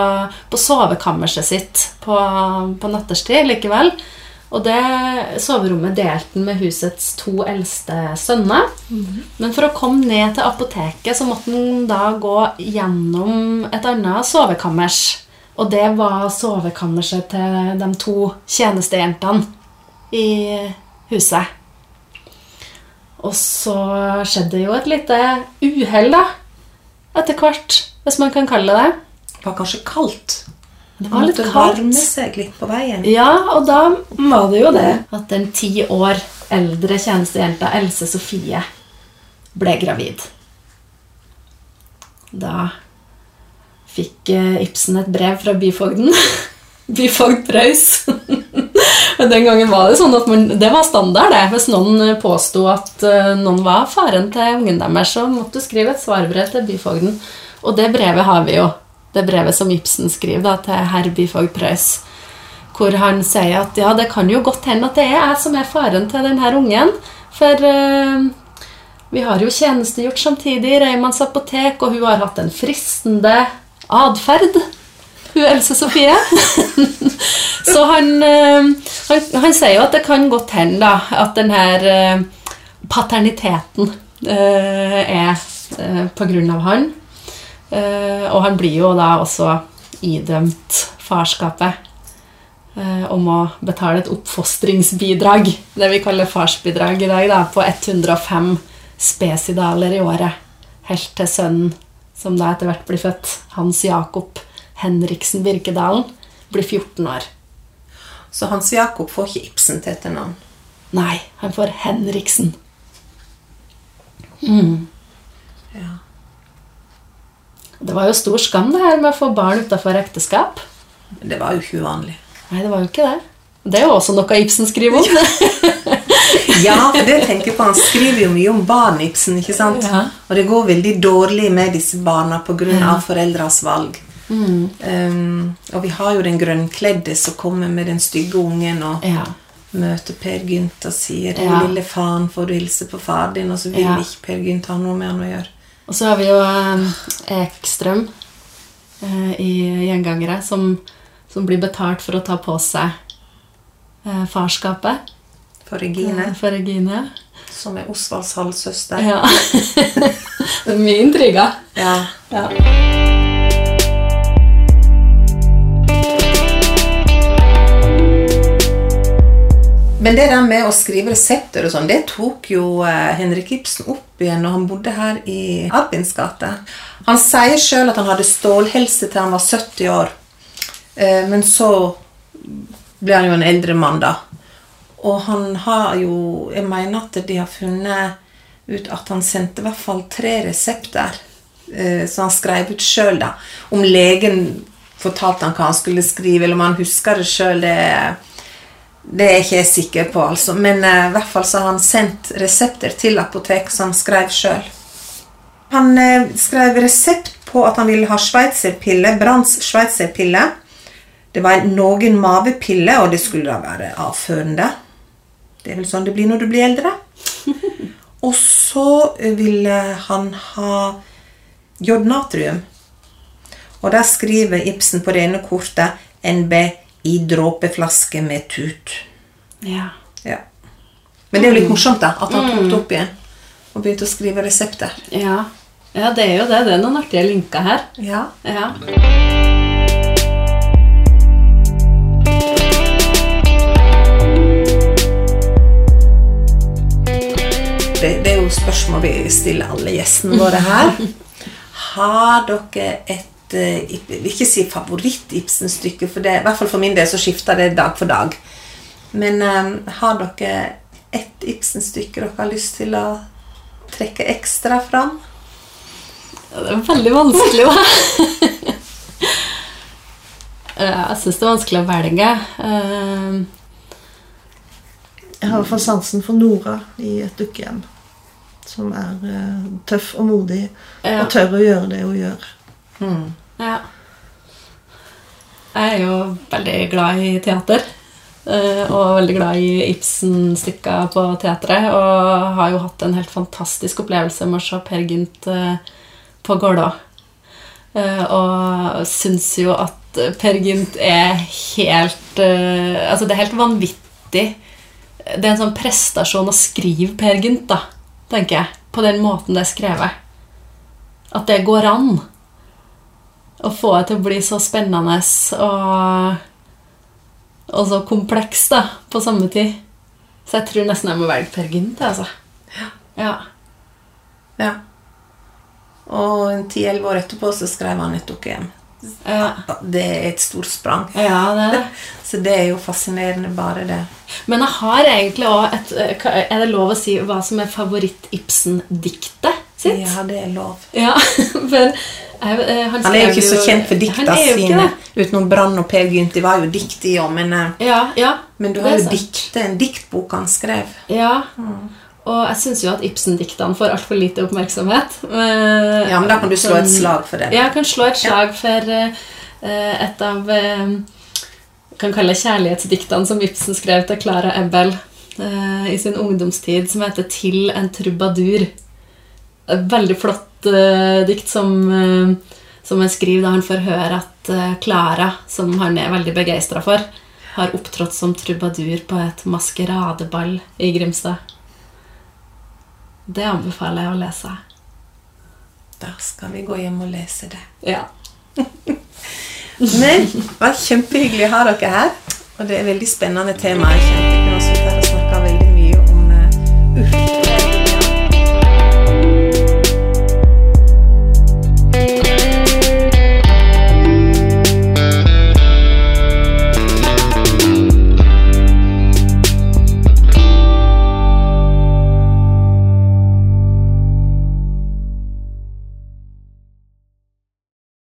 på 0.50 0.60
sovekammerset 0.60 1.46
sitt 1.46 1.84
på, 2.04 2.16
på 2.80 2.92
natterstid 2.92 3.50
likevel. 3.50 3.92
Og 4.50 4.64
det 4.66 4.80
soverommet 5.44 5.94
delte 5.94 6.40
han 6.40 6.48
med 6.48 6.58
husets 6.64 7.12
to 7.20 7.44
eldste 7.46 8.16
sønner. 8.18 8.72
Men 9.38 9.54
for 9.54 9.68
å 9.68 9.74
komme 9.76 10.08
ned 10.10 10.34
til 10.38 10.48
apoteket 10.48 11.18
så 11.18 11.28
måtte 11.28 11.54
han 11.54 11.86
da 11.90 12.16
gå 12.18 12.38
gjennom 12.58 13.68
et 13.70 13.86
annet 13.86 14.26
sovekammers. 14.26 15.28
Og 15.60 15.70
det 15.70 15.86
var 16.00 16.30
sovekammerset 16.34 17.30
til 17.30 17.78
de 17.78 17.92
to 18.00 18.32
tjenestejentene 18.48 19.46
i 20.16 20.28
huset. 21.12 21.56
Og 23.20 23.36
så 23.36 23.76
skjedde 24.24 24.64
jo 24.64 24.74
et 24.74 24.88
lite 24.88 25.18
uhell, 25.62 26.14
da. 26.16 26.24
Etter 27.18 27.38
hvert, 27.40 27.80
hvis 28.06 28.20
man 28.22 28.32
kan 28.34 28.48
kalle 28.50 28.74
det 28.74 28.84
det. 28.84 29.36
Det 29.40 29.46
var 29.48 29.56
kanskje 29.58 29.80
kaldt. 29.88 30.36
Det 31.00 31.08
var 31.12 31.24
litt 31.24 31.38
kaldt. 31.40 31.54
varme 31.56 32.04
seg 32.04 32.36
litt 32.38 32.58
på 32.60 32.68
veien. 32.70 33.06
Ja, 33.08 33.30
og 33.56 33.66
da 33.70 33.80
var 34.18 34.50
det 34.52 34.60
jo 34.66 34.74
det 34.76 34.90
at 35.16 35.30
den 35.32 35.48
ti 35.56 35.72
år 35.86 36.20
eldre 36.52 36.98
tjenestejenta 37.00 37.72
Else 37.78 38.08
Sofie 38.10 38.62
ble 39.60 39.78
gravid. 39.80 40.22
Da 42.32 42.70
fikk 43.90 44.34
eh, 44.36 44.60
Ibsen 44.66 45.00
et 45.02 45.10
brev 45.14 45.40
fra 45.42 45.56
byfogden. 45.58 46.12
Byfogd 47.00 47.46
Preus. 47.48 47.86
Den 49.34 49.46
gangen 49.46 49.72
var 49.72 49.90
det 49.90 50.00
sånn 50.00 50.16
at 50.16 50.28
man, 50.32 50.46
det 50.62 50.72
var 50.72 50.86
standard. 50.88 51.34
det. 51.36 51.46
Hvis 51.54 51.70
noen 51.72 52.02
eh, 52.06 52.18
påsto 52.22 52.66
at 52.72 53.04
eh, 53.04 53.34
noen 53.40 53.64
var 53.66 53.90
faren 53.92 54.30
til 54.32 54.62
ungen 54.62 54.80
deres, 54.80 55.16
så 55.16 55.26
måtte 55.28 55.60
du 55.60 55.66
skrive 55.66 55.96
et 55.96 56.04
svarbrev 56.04 56.54
til 56.54 56.68
byfogden. 56.68 57.18
Og 57.64 57.76
det 57.76 57.90
brevet 57.92 58.28
har 58.28 58.46
vi 58.48 58.56
jo. 58.60 58.70
Det 59.14 59.26
brevet 59.28 59.58
som 59.58 59.72
Ibsen 59.74 60.12
skriver 60.14 60.46
da, 60.46 60.56
til 60.64 60.88
herr 60.94 61.10
byfogd 61.18 61.52
Preus 61.56 61.90
hvor 62.80 62.96
han 62.96 63.18
sier 63.28 63.58
at 63.60 63.76
ja, 63.76 63.92
det 63.98 64.08
kan 64.08 64.30
jo 64.32 64.40
godt 64.44 64.70
hende 64.70 64.88
at 64.88 64.96
det 64.96 65.04
er 65.04 65.18
jeg 65.18 65.40
som 65.42 65.56
er 65.60 65.68
faren 65.68 66.06
til 66.08 66.24
denne 66.24 66.52
ungen. 66.56 66.94
For 67.36 67.60
uh, 67.60 68.30
vi 69.12 69.24
har 69.26 69.44
jo 69.44 69.52
tjenestegjort 69.52 70.22
samtidig 70.22 70.78
i 70.78 70.80
Reimanns 70.86 71.20
apotek, 71.26 71.82
og 71.84 71.98
hun 71.98 72.06
har 72.08 72.22
hatt 72.24 72.40
en 72.40 72.54
fristende 72.54 73.36
atferd. 73.90 74.62
Hun 75.34 75.46
Else 75.46 75.76
Sofie. 75.76 76.16
Så 77.74 77.84
han, 77.86 78.24
eh, 78.24 78.64
han, 79.10 79.42
han 79.44 79.54
sier 79.54 79.76
jo 79.76 79.86
at 79.86 79.96
det 79.96 80.04
kan 80.06 80.30
godt 80.32 80.54
hende 80.58 80.80
da, 80.82 80.94
at 81.22 81.36
denne 81.38 81.64
eh, 81.78 82.22
paterniteten 82.90 83.92
uh, 84.26 85.02
er 85.04 85.36
uh, 85.78 86.06
på 86.16 86.26
grunn 86.32 86.50
av 86.54 86.64
han. 86.66 86.88
Uh, 87.70 88.26
og 88.32 88.42
han 88.48 88.58
blir 88.58 88.80
jo 88.80 88.94
da 88.98 89.12
også 89.22 89.60
idømt 90.06 90.82
farskapet 91.04 91.86
om 93.12 93.26
å 93.28 93.38
betale 93.66 94.00
et 94.00 94.10
oppfostringsbidrag, 94.14 95.50
det 95.76 95.88
vi 95.92 95.98
kaller 96.00 96.30
farsbidrag 96.30 97.02
i 97.04 97.10
dag, 97.10 97.26
da, 97.28 97.40
på 97.52 97.60
105 97.66 98.54
spesidaler 98.96 99.98
i 99.98 100.00
året. 100.00 100.38
Helt 100.88 101.10
til 101.18 101.28
sønnen, 101.28 101.74
som 102.16 102.38
da 102.40 102.54
etter 102.54 102.70
hvert 102.70 102.86
blir 102.88 103.02
født, 103.02 103.34
Hans 103.58 103.82
Jakob 103.84 104.40
Henriksen 104.84 105.44
Birkedalen, 105.44 106.04
blir 106.50 106.64
14 106.64 107.08
år. 107.08 107.28
Så 108.32 108.46
Hans 108.50 108.72
Jakob 108.74 109.10
får 109.12 109.30
ikke 109.30 109.52
Ibsen 109.52 109.82
til 109.84 109.94
etternavn. 109.94 110.36
Nei, 110.96 111.20
han 111.42 111.54
får 111.54 111.74
Henriksen. 111.84 112.54
Ja. 115.76 115.98
Det 117.80 117.96
var 117.96 118.10
jo 118.10 118.16
stor 118.18 118.38
skam 118.42 118.72
det 118.74 118.82
her 118.84 118.98
med 119.02 119.12
å 119.12 119.18
få 119.18 119.32
barn 119.36 119.66
utafor 119.66 119.98
ekteskap. 120.00 120.62
Det 121.22 121.40
var 121.40 121.56
jo 121.56 121.64
ikke 121.64 121.82
uvanlig. 121.84 122.16
Nei, 122.50 122.64
det 122.64 122.72
var 122.72 122.84
jo 122.84 122.90
ikke 122.90 123.06
det. 123.06 123.20
Det 123.70 123.82
er 123.82 123.88
jo 123.90 123.96
også 123.98 124.16
noe 124.18 124.40
Ibsen 124.42 124.70
skriver 124.70 125.02
om. 125.02 125.08
Ja, 126.60 126.92
for 126.92 127.06
det 127.08 127.22
tenker 127.24 127.50
jeg 127.50 127.56
på. 127.56 127.64
Han 127.64 127.78
skriver 127.78 128.26
jo 128.26 128.30
mye 128.34 128.50
om 128.52 128.60
barn, 128.68 129.00
Ibsen. 129.04 129.38
ikke 129.40 129.56
sant? 129.56 129.86
Ja. 129.88 130.02
Og 130.28 130.36
det 130.36 130.44
går 130.50 130.68
veldig 130.68 130.94
dårlig 131.02 131.48
med 131.56 131.72
disse 131.78 132.00
barna 132.04 132.42
pga. 132.46 132.68
Ja. 132.68 132.96
av 132.96 133.06
foreldres 133.06 133.62
valg. 134.30 134.70
Um, 135.12 135.56
og 135.74 135.82
vi 135.84 135.90
har 135.90 136.14
jo 136.16 136.22
den 136.22 136.38
grønnkledde 136.40 137.16
som 137.16 137.34
kommer 137.34 137.68
med 137.68 137.88
den 137.88 138.00
stygge 138.00 138.38
ungen. 138.38 138.84
Og, 138.84 139.04
Ja. 139.06 139.26
møter 139.72 140.14
Per 140.20 140.40
Gynt 140.46 140.86
og 140.86 140.94
sier 140.94 141.34
'Den 141.36 141.46
Ja. 141.52 141.62
lille 141.68 141.84
faen, 141.84 142.28
får 142.30 142.46
du 142.48 142.54
hilse 142.54 142.86
på 142.88 143.00
far 143.00 143.34
din', 143.34 143.52
og 143.52 143.58
så 143.60 143.70
vil 143.72 143.82
Ja. 143.82 143.98
ikke 143.98 144.22
Per 144.22 144.38
Gynt 144.38 144.66
ha 144.66 144.78
noe 144.78 144.96
med 144.96 145.08
han 145.08 145.20
å 145.22 145.24
gjøre. 145.38 145.48
Og 145.88 145.96
så 145.96 146.06
har 146.06 146.16
vi 146.18 146.26
jo 146.26 146.40
um, 146.40 146.94
Ekstrøm 147.28 148.08
uh, 149.04 149.34
i 149.40 149.86
Gjengangere, 149.88 150.42
som, 150.44 150.80
som 151.30 151.46
blir 151.46 151.58
betalt 151.60 152.02
for 152.02 152.14
å 152.14 152.24
ta 152.26 152.38
på 152.38 152.60
seg 152.60 152.92
uh, 154.06 154.26
farskapet 154.26 154.98
For 155.66 155.78
Regine, 155.78 156.28
Uh, 156.30 156.34
for 156.34 156.50
Regine. 156.52 157.10
som 157.52 157.78
er 157.78 157.86
Osvalds 157.90 158.34
halvsøster. 158.34 158.98
Ja. 159.00 159.22
det 160.66 160.74
er 160.74 160.78
mye 160.78 160.98
intriger. 161.02 161.54
Ja. 161.76 162.06
Ja. 162.32 163.29
Men 170.02 170.16
det 170.16 170.30
der 170.32 170.46
med 170.48 170.64
å 170.64 170.72
skrive 170.72 171.12
resepter 171.12 171.66
og 171.68 171.74
sånn, 171.74 171.88
det 171.90 172.06
tok 172.08 172.46
jo 172.54 172.86
eh, 172.88 173.10
Henrik 173.20 173.50
Ibsen 173.52 173.90
opp 173.92 174.22
igjen 174.24 174.46
når 174.46 174.54
han 174.56 174.68
bodde 174.70 174.94
her 174.96 175.18
i 175.28 175.42
Albins 175.76 176.14
gate. 176.16 176.54
Han 177.04 177.20
sier 177.20 177.60
sjøl 177.60 177.92
at 177.92 178.00
han 178.00 178.08
hadde 178.08 178.28
stålhelse 178.28 179.10
til 179.10 179.20
han 179.20 179.36
var 179.36 179.44
70 179.44 179.90
år. 179.92 180.14
Eh, 180.96 181.28
men 181.28 181.44
så 181.44 181.68
ble 183.04 183.18
han 183.18 183.28
jo 183.28 183.36
en 183.36 183.44
eldre 183.44 183.76
mann, 183.76 184.00
da. 184.00 184.14
Og 185.04 185.20
han 185.28 185.52
har 185.68 186.00
jo 186.00 186.16
Jeg 186.54 186.66
mener 186.68 187.04
at 187.04 187.20
de 187.28 187.38
har 187.40 187.52
funnet 187.52 188.18
ut 188.72 188.88
at 188.92 189.12
han 189.12 189.22
sendte 189.24 189.60
i 189.60 189.68
hvert 189.68 189.80
fall 189.80 190.06
tre 190.12 190.34
resepter 190.48 191.26
så 191.70 192.08
som 192.10 192.24
han 192.24 192.34
skrev 192.34 192.72
ut 192.74 192.82
sjøl, 192.82 193.20
da. 193.22 193.36
Om 193.70 193.84
legen 193.86 194.40
fortalte 194.98 195.46
han 195.46 195.54
hva 195.54 195.68
han 195.68 195.78
skulle 195.78 196.02
skrive, 196.02 196.48
eller 196.48 196.58
om 196.58 196.64
han 196.66 196.80
husker 196.80 197.20
det 197.20 197.28
sjøl, 197.30 197.62
det 197.62 197.76
det 199.10 199.26
er 199.26 199.40
ikke 199.42 199.58
jeg 199.58 199.68
sikker 199.68 200.10
på, 200.14 200.22
altså. 200.22 200.54
Men 200.54 200.84
eh, 200.86 201.08
i 201.08 201.14
hvert 201.16 201.32
fall 201.32 201.46
så 201.48 201.64
har 201.64 201.72
han 201.72 201.82
sendt 201.82 202.32
resepter 202.38 202.94
til 202.98 203.18
apotek 203.22 203.72
som 203.74 203.90
han 203.90 203.98
skrev 203.98 204.30
sjøl. 204.34 204.68
Han 205.74 205.98
uh, 205.98 206.30
skrev 206.38 206.78
resept 206.82 207.36
på 207.46 207.62
at 207.66 207.78
han 207.78 207.90
ville 207.90 208.10
ha 208.10 208.18
sveitserpille, 208.22 209.16
Branns 209.22 209.56
sveitserpille. 209.66 210.42
Det 211.34 211.44
var 211.46 211.60
en 211.60 211.76
noen 211.78 212.18
mavepille, 212.22 212.96
og 213.02 213.12
det 213.14 213.20
skulle 213.22 213.50
da 213.50 213.60
være 213.62 213.92
avførende. 214.02 214.70
Det 215.62 215.74
er 215.74 215.78
vel 215.78 215.90
sånn 215.90 216.08
det 216.08 216.16
blir 216.16 216.30
når 216.30 216.42
du 216.42 216.48
blir 216.50 216.66
eldre. 216.66 216.94
og 218.26 218.34
så 218.38 219.14
ville 219.38 219.78
han 220.10 220.32
ha 220.34 220.76
jodnatrium. 221.78 222.64
Og 223.80 223.94
der 223.94 224.06
skriver 224.06 224.66
Ibsen 224.70 225.06
på 225.06 225.14
det 225.14 225.26
ene 225.28 225.42
kortet 225.46 226.02
NB 226.26 226.54
i 227.10 227.18
dråpeflaske 227.34 228.22
med 228.26 228.48
tut. 228.52 229.00
ja. 229.66 229.90
Ja. 230.24 230.38
Men 231.32 231.42
det 231.42 231.48
er 231.48 231.54
jo 231.54 231.60
litt 231.62 231.70
morsomt 231.72 232.02
da, 232.02 232.10
at 232.20 232.34
han 232.34 232.50
tok 232.50 232.66
det 232.66 232.76
opp 232.76 232.92
igjen 232.92 233.10
og 233.74 233.84
begynte 233.86 234.08
å 234.08 234.10
skrive 234.10 234.44
resepter. 234.44 234.96
Ja. 235.14 235.44
ja, 235.94 236.10
det 236.18 236.26
er 236.26 236.40
jo 236.42 236.48
det. 236.50 236.64
Det 236.66 236.74
er 236.76 236.82
noen 236.82 237.00
artige 237.00 237.24
linker 237.30 237.64
her. 237.64 237.86
Ja. 238.02 238.26
Ja. 238.44 238.72
Det, 248.00 248.14
det 248.24 248.32
er 248.32 248.38
jo 248.42 248.52
spørsmål 248.58 249.04
vi 249.04 249.14
stiller 249.34 249.72
alle 249.76 249.94
gjestene 250.00 250.40
våre 250.40 250.64
her. 250.66 250.96
Har 251.90 252.48
dere 252.50 252.92
et 253.06 253.39
jeg 253.58 254.02
vil 254.08 254.30
ikke 254.30 254.48
si 254.48 254.66
favoritt-Ibsen-stykke, 254.70 256.08
for 256.12 256.26
det, 256.26 256.40
i 256.40 256.44
hvert 256.46 256.60
fall 256.60 256.70
for 256.72 256.82
min 256.82 256.96
del 256.98 257.08
så 257.10 257.20
skifter 257.22 257.58
det 257.58 257.72
dag 257.78 257.98
for 257.98 258.10
dag. 258.10 258.36
Men 259.12 259.42
um, 259.42 259.72
har 260.00 260.20
dere 260.22 260.74
ett 261.12 261.44
Ibsen-stykke 261.50 262.22
dere 262.22 262.36
har 262.38 262.52
lyst 262.52 262.78
til 262.78 262.94
å 262.98 263.20
trekke 263.90 264.28
ekstra 264.36 264.80
fram? 264.86 265.18
Ja, 266.52 266.62
Det 266.66 266.74
er 266.76 266.84
veldig 266.90 267.14
vanskelig, 267.14 267.66
da. 267.66 267.78
Jeg 270.80 271.18
syns 271.20 271.40
det 271.40 271.44
er 271.44 271.50
vanskelig 271.50 271.80
å 271.82 271.88
velge. 271.90 272.28
Uh... 272.64 273.40
Jeg 275.40 275.48
har 275.50 275.56
i 275.56 275.62
hvert 275.62 275.72
fall 275.72 275.82
sansen 275.84 276.24
for 276.24 276.36
Nora 276.36 276.78
i 277.00 277.20
et 277.24 277.36
dukkehjem. 277.40 277.82
Som 278.68 278.94
er 278.96 279.18
uh, 279.24 279.68
tøff 279.90 280.14
og 280.20 280.28
modig 280.30 280.62
Ja. 281.04 281.22
og 281.24 281.30
tør 281.34 281.56
å 281.58 281.62
gjøre 281.64 281.92
det 281.92 282.02
hun 282.04 282.18
gjør. 282.20 282.48
Ja. 283.00 283.78
Jeg 285.76 285.94
er 285.94 286.02
jo 286.04 286.16
veldig 286.52 286.78
glad 286.92 287.20
i 287.24 287.32
teater. 287.44 287.84
eh, 288.46 288.86
Og 288.92 289.16
veldig 289.20 289.36
glad 289.38 289.56
i 289.62 289.70
Ibsen-stykka 289.92 290.96
på 291.14 291.24
teatret. 291.42 291.90
Og 291.94 292.56
har 292.58 292.72
jo 292.74 292.82
hatt 292.84 293.02
en 293.06 293.14
helt 293.14 293.30
fantastisk 293.30 294.00
opplevelse 294.04 294.46
med 294.50 294.60
å 294.60 294.66
se 294.66 294.80
Per 294.88 295.06
Gynt 295.08 295.48
eh, 295.48 295.76
på 296.44 296.56
Gålå. 296.60 296.90
Eh, 297.96 298.24
Og 298.26 299.06
syns 299.08 299.58
jo 299.62 299.74
at 299.78 299.96
Per 300.40 300.58
Gynt 300.58 300.98
er 300.98 301.36
helt 301.38 302.40
Altså, 302.40 303.26
det 303.28 303.32
er 303.36 303.44
helt 303.44 303.56
vanvittig. 303.60 304.56
Det 305.30 305.46
er 305.46 305.52
en 305.52 305.60
sånn 305.62 305.76
prestasjon 305.78 306.48
å 306.50 306.56
skrive 306.56 307.14
Per 307.20 307.36
Gynt, 307.44 307.68
da, 307.70 307.84
tenker 308.32 308.56
jeg. 308.56 308.68
På 308.92 309.04
den 309.06 309.20
måten 309.22 309.54
det 309.54 309.62
er 309.62 309.70
skrevet. 309.70 310.12
At 311.36 311.46
det 311.46 311.60
går 311.68 311.86
an. 311.86 312.22
Å 313.60 313.72
få 313.76 313.94
det 313.98 314.08
til 314.10 314.20
å 314.20 314.24
bli 314.24 314.40
så 314.46 314.60
spennende 314.64 315.18
og, 315.60 316.36
og 317.76 317.88
så 317.90 318.02
kompleks 318.08 318.70
da, 318.72 318.84
på 319.12 319.22
samme 319.24 319.50
tid. 319.52 319.74
Så 320.48 320.62
jeg 320.62 320.70
tror 320.70 320.88
nesten 320.90 321.12
jeg 321.12 321.20
må 321.20 321.28
velge 321.30 321.52
Per 321.54 321.68
Gynt. 321.70 322.00
Altså. 322.02 322.26
Ja. 323.20 323.36
Ja. 324.60 324.74
Og 326.10 326.48
en 326.50 326.66
10-11 326.66 327.06
år 327.06 327.22
etterpå 327.22 327.52
så 327.54 327.68
skrev 327.70 328.00
han 328.02 328.16
et 328.18 328.28
dukkehjem. 328.30 328.72
Ja. 329.24 329.52
Det 329.82 330.02
er 330.04 330.26
et 330.32 330.42
stort 330.44 330.68
sprang. 330.68 331.06
ja, 331.16 331.54
det 331.56 331.68
det. 331.78 331.84
Så 332.30 332.38
det 332.46 332.52
er 332.54 332.66
jo 332.70 332.78
fascinerende, 332.78 333.50
bare 333.56 333.86
det. 333.88 334.00
Men 334.46 334.62
jeg 334.62 334.76
har 334.76 335.08
egentlig 335.08 335.48
òg 335.50 335.74
et 335.74 335.94
eh, 335.98 336.26
Er 336.44 336.60
det 336.62 336.68
lov 336.70 336.92
å 336.94 336.98
si 336.98 337.16
hva 337.26 337.40
som 337.46 337.62
er 337.64 337.72
favoritt-Ibsen-diktet 337.74 339.64
sitt? 339.80 340.04
Ja, 340.04 340.26
det 340.28 340.44
er 340.44 340.52
lov. 340.54 340.84
Ja, 340.94 341.16
for 341.72 341.96
jeg, 342.40 342.60
eh, 342.64 342.86
han, 342.88 343.04
Han 343.04 343.16
er 343.16 343.26
jo 343.26 343.32
ikke 343.34 343.46
så 343.50 343.62
kjent 343.66 343.88
for 343.90 344.00
dikta 344.00 344.36
sine. 344.38 344.86
Utenom 345.18 345.50
Brann 345.52 345.80
og 345.82 345.88
Per 345.92 346.08
Gynt. 346.12 346.34
De 346.36 346.44
var 346.44 346.62
jo 346.64 346.70
dikt, 346.72 347.02
de 347.04 347.18
òg, 347.20 347.34
men, 347.36 347.52
eh, 347.54 347.88
Ja, 347.90 348.00
ja, 348.20 348.36
men 348.58 348.76
du 348.76 348.80
har 348.84 348.96
jo 348.98 349.10
diktet, 349.12 349.58
en 349.60 349.78
diktbok 349.80 350.36
han 350.38 350.48
skrev. 350.48 350.94
Ja. 351.12 351.44
Og 352.30 352.40
jeg 352.46 352.58
syns 352.62 352.84
jo 352.84 352.94
at 352.94 353.04
Ibsen-diktene 353.04 353.76
får 353.76 353.96
altfor 353.96 354.20
lite 354.20 354.44
oppmerksomhet. 354.46 355.22
Men, 355.32 356.10
Ja, 356.10 356.20
men 356.20 356.30
da 356.30 356.40
kan 356.40 356.52
du 356.52 356.58
slå 356.60 356.76
et 356.78 356.90
slag 356.92 357.24
for 357.28 357.42
det. 357.42 357.50
Ja, 357.56 357.68
jeg 357.68 357.74
kan 357.74 357.88
slå 357.88 358.10
et 358.10 358.20
slag 358.20 358.52
for 358.56 358.92
uh, 358.92 359.24
et 359.64 360.22
av 360.22 360.52
uh, 360.52 360.92
kan 362.00 362.14
kalle 362.16 362.36
kjærlighetsdiktene 362.38 363.28
som 363.28 363.42
Ibsen 363.42 363.76
skrev 363.78 364.06
til 364.08 364.20
Clara 364.22 364.54
Ebbel 364.60 364.94
uh, 365.40 365.88
i 365.90 365.98
sin 365.98 366.20
ungdomstid, 366.20 366.92
som 366.92 367.02
heter 367.02 367.24
'Til 367.24 367.72
en 367.74 367.90
trubadur'. 367.90 368.68
Veldig 369.70 370.18
flott 370.18 370.49
uh, 370.68 371.26
dikt 371.28 371.48
som, 371.48 371.74
uh, 371.92 372.60
som 372.84 373.02
jeg 373.04 373.14
skriver 373.14 373.46
da 373.46 373.54
han 373.56 373.66
får 373.66 373.84
høre 373.86 374.20
at 374.20 374.50
eh, 374.50 374.76
Klara, 374.82 375.28
uh, 375.34 375.42
som 375.48 375.72
han 375.82 375.98
er 376.02 376.12
veldig 376.14 376.34
begeistra 376.36 376.82
for, 376.82 377.04
har 377.56 377.76
opptrådt 377.76 378.16
som 378.16 378.34
trubadur 378.38 379.04
på 379.08 379.20
et 379.22 379.46
maskeradeball 379.46 380.58
i 380.78 380.92
Grimstad. 380.96 381.38
Det 383.30 383.46
anbefaler 383.46 384.08
jeg 384.08 384.16
å 384.16 384.20
lese. 384.24 384.56
Da 386.00 386.14
skal 386.24 386.56
vi 386.56 386.64
gå 386.66 386.80
hjem 386.80 387.02
og 387.06 387.12
lese 387.12 387.52
det. 387.52 387.62
Ja. 387.92 388.08
Men 389.80 390.26
det 390.34 390.48
var 390.60 390.74
kjempehyggelig 390.76 391.46
å 391.48 391.54
ha 391.54 391.64
dere 391.70 391.94
her. 391.94 392.14
Og 392.60 392.68
det 392.68 392.76
er 392.76 392.82
et 392.84 392.90
veldig 392.92 393.08
spennende 393.08 393.56
tema. 393.56 393.94
Jeg 393.96 394.08
kjente 394.10 394.36
ikke 394.36 394.52
noe 394.52 394.62
som 394.66 394.94
også 394.98 395.12
snakke 395.14 395.44
veldig 395.48 395.74
mye 395.78 396.00
om 396.04 396.32
uh, 397.06 397.29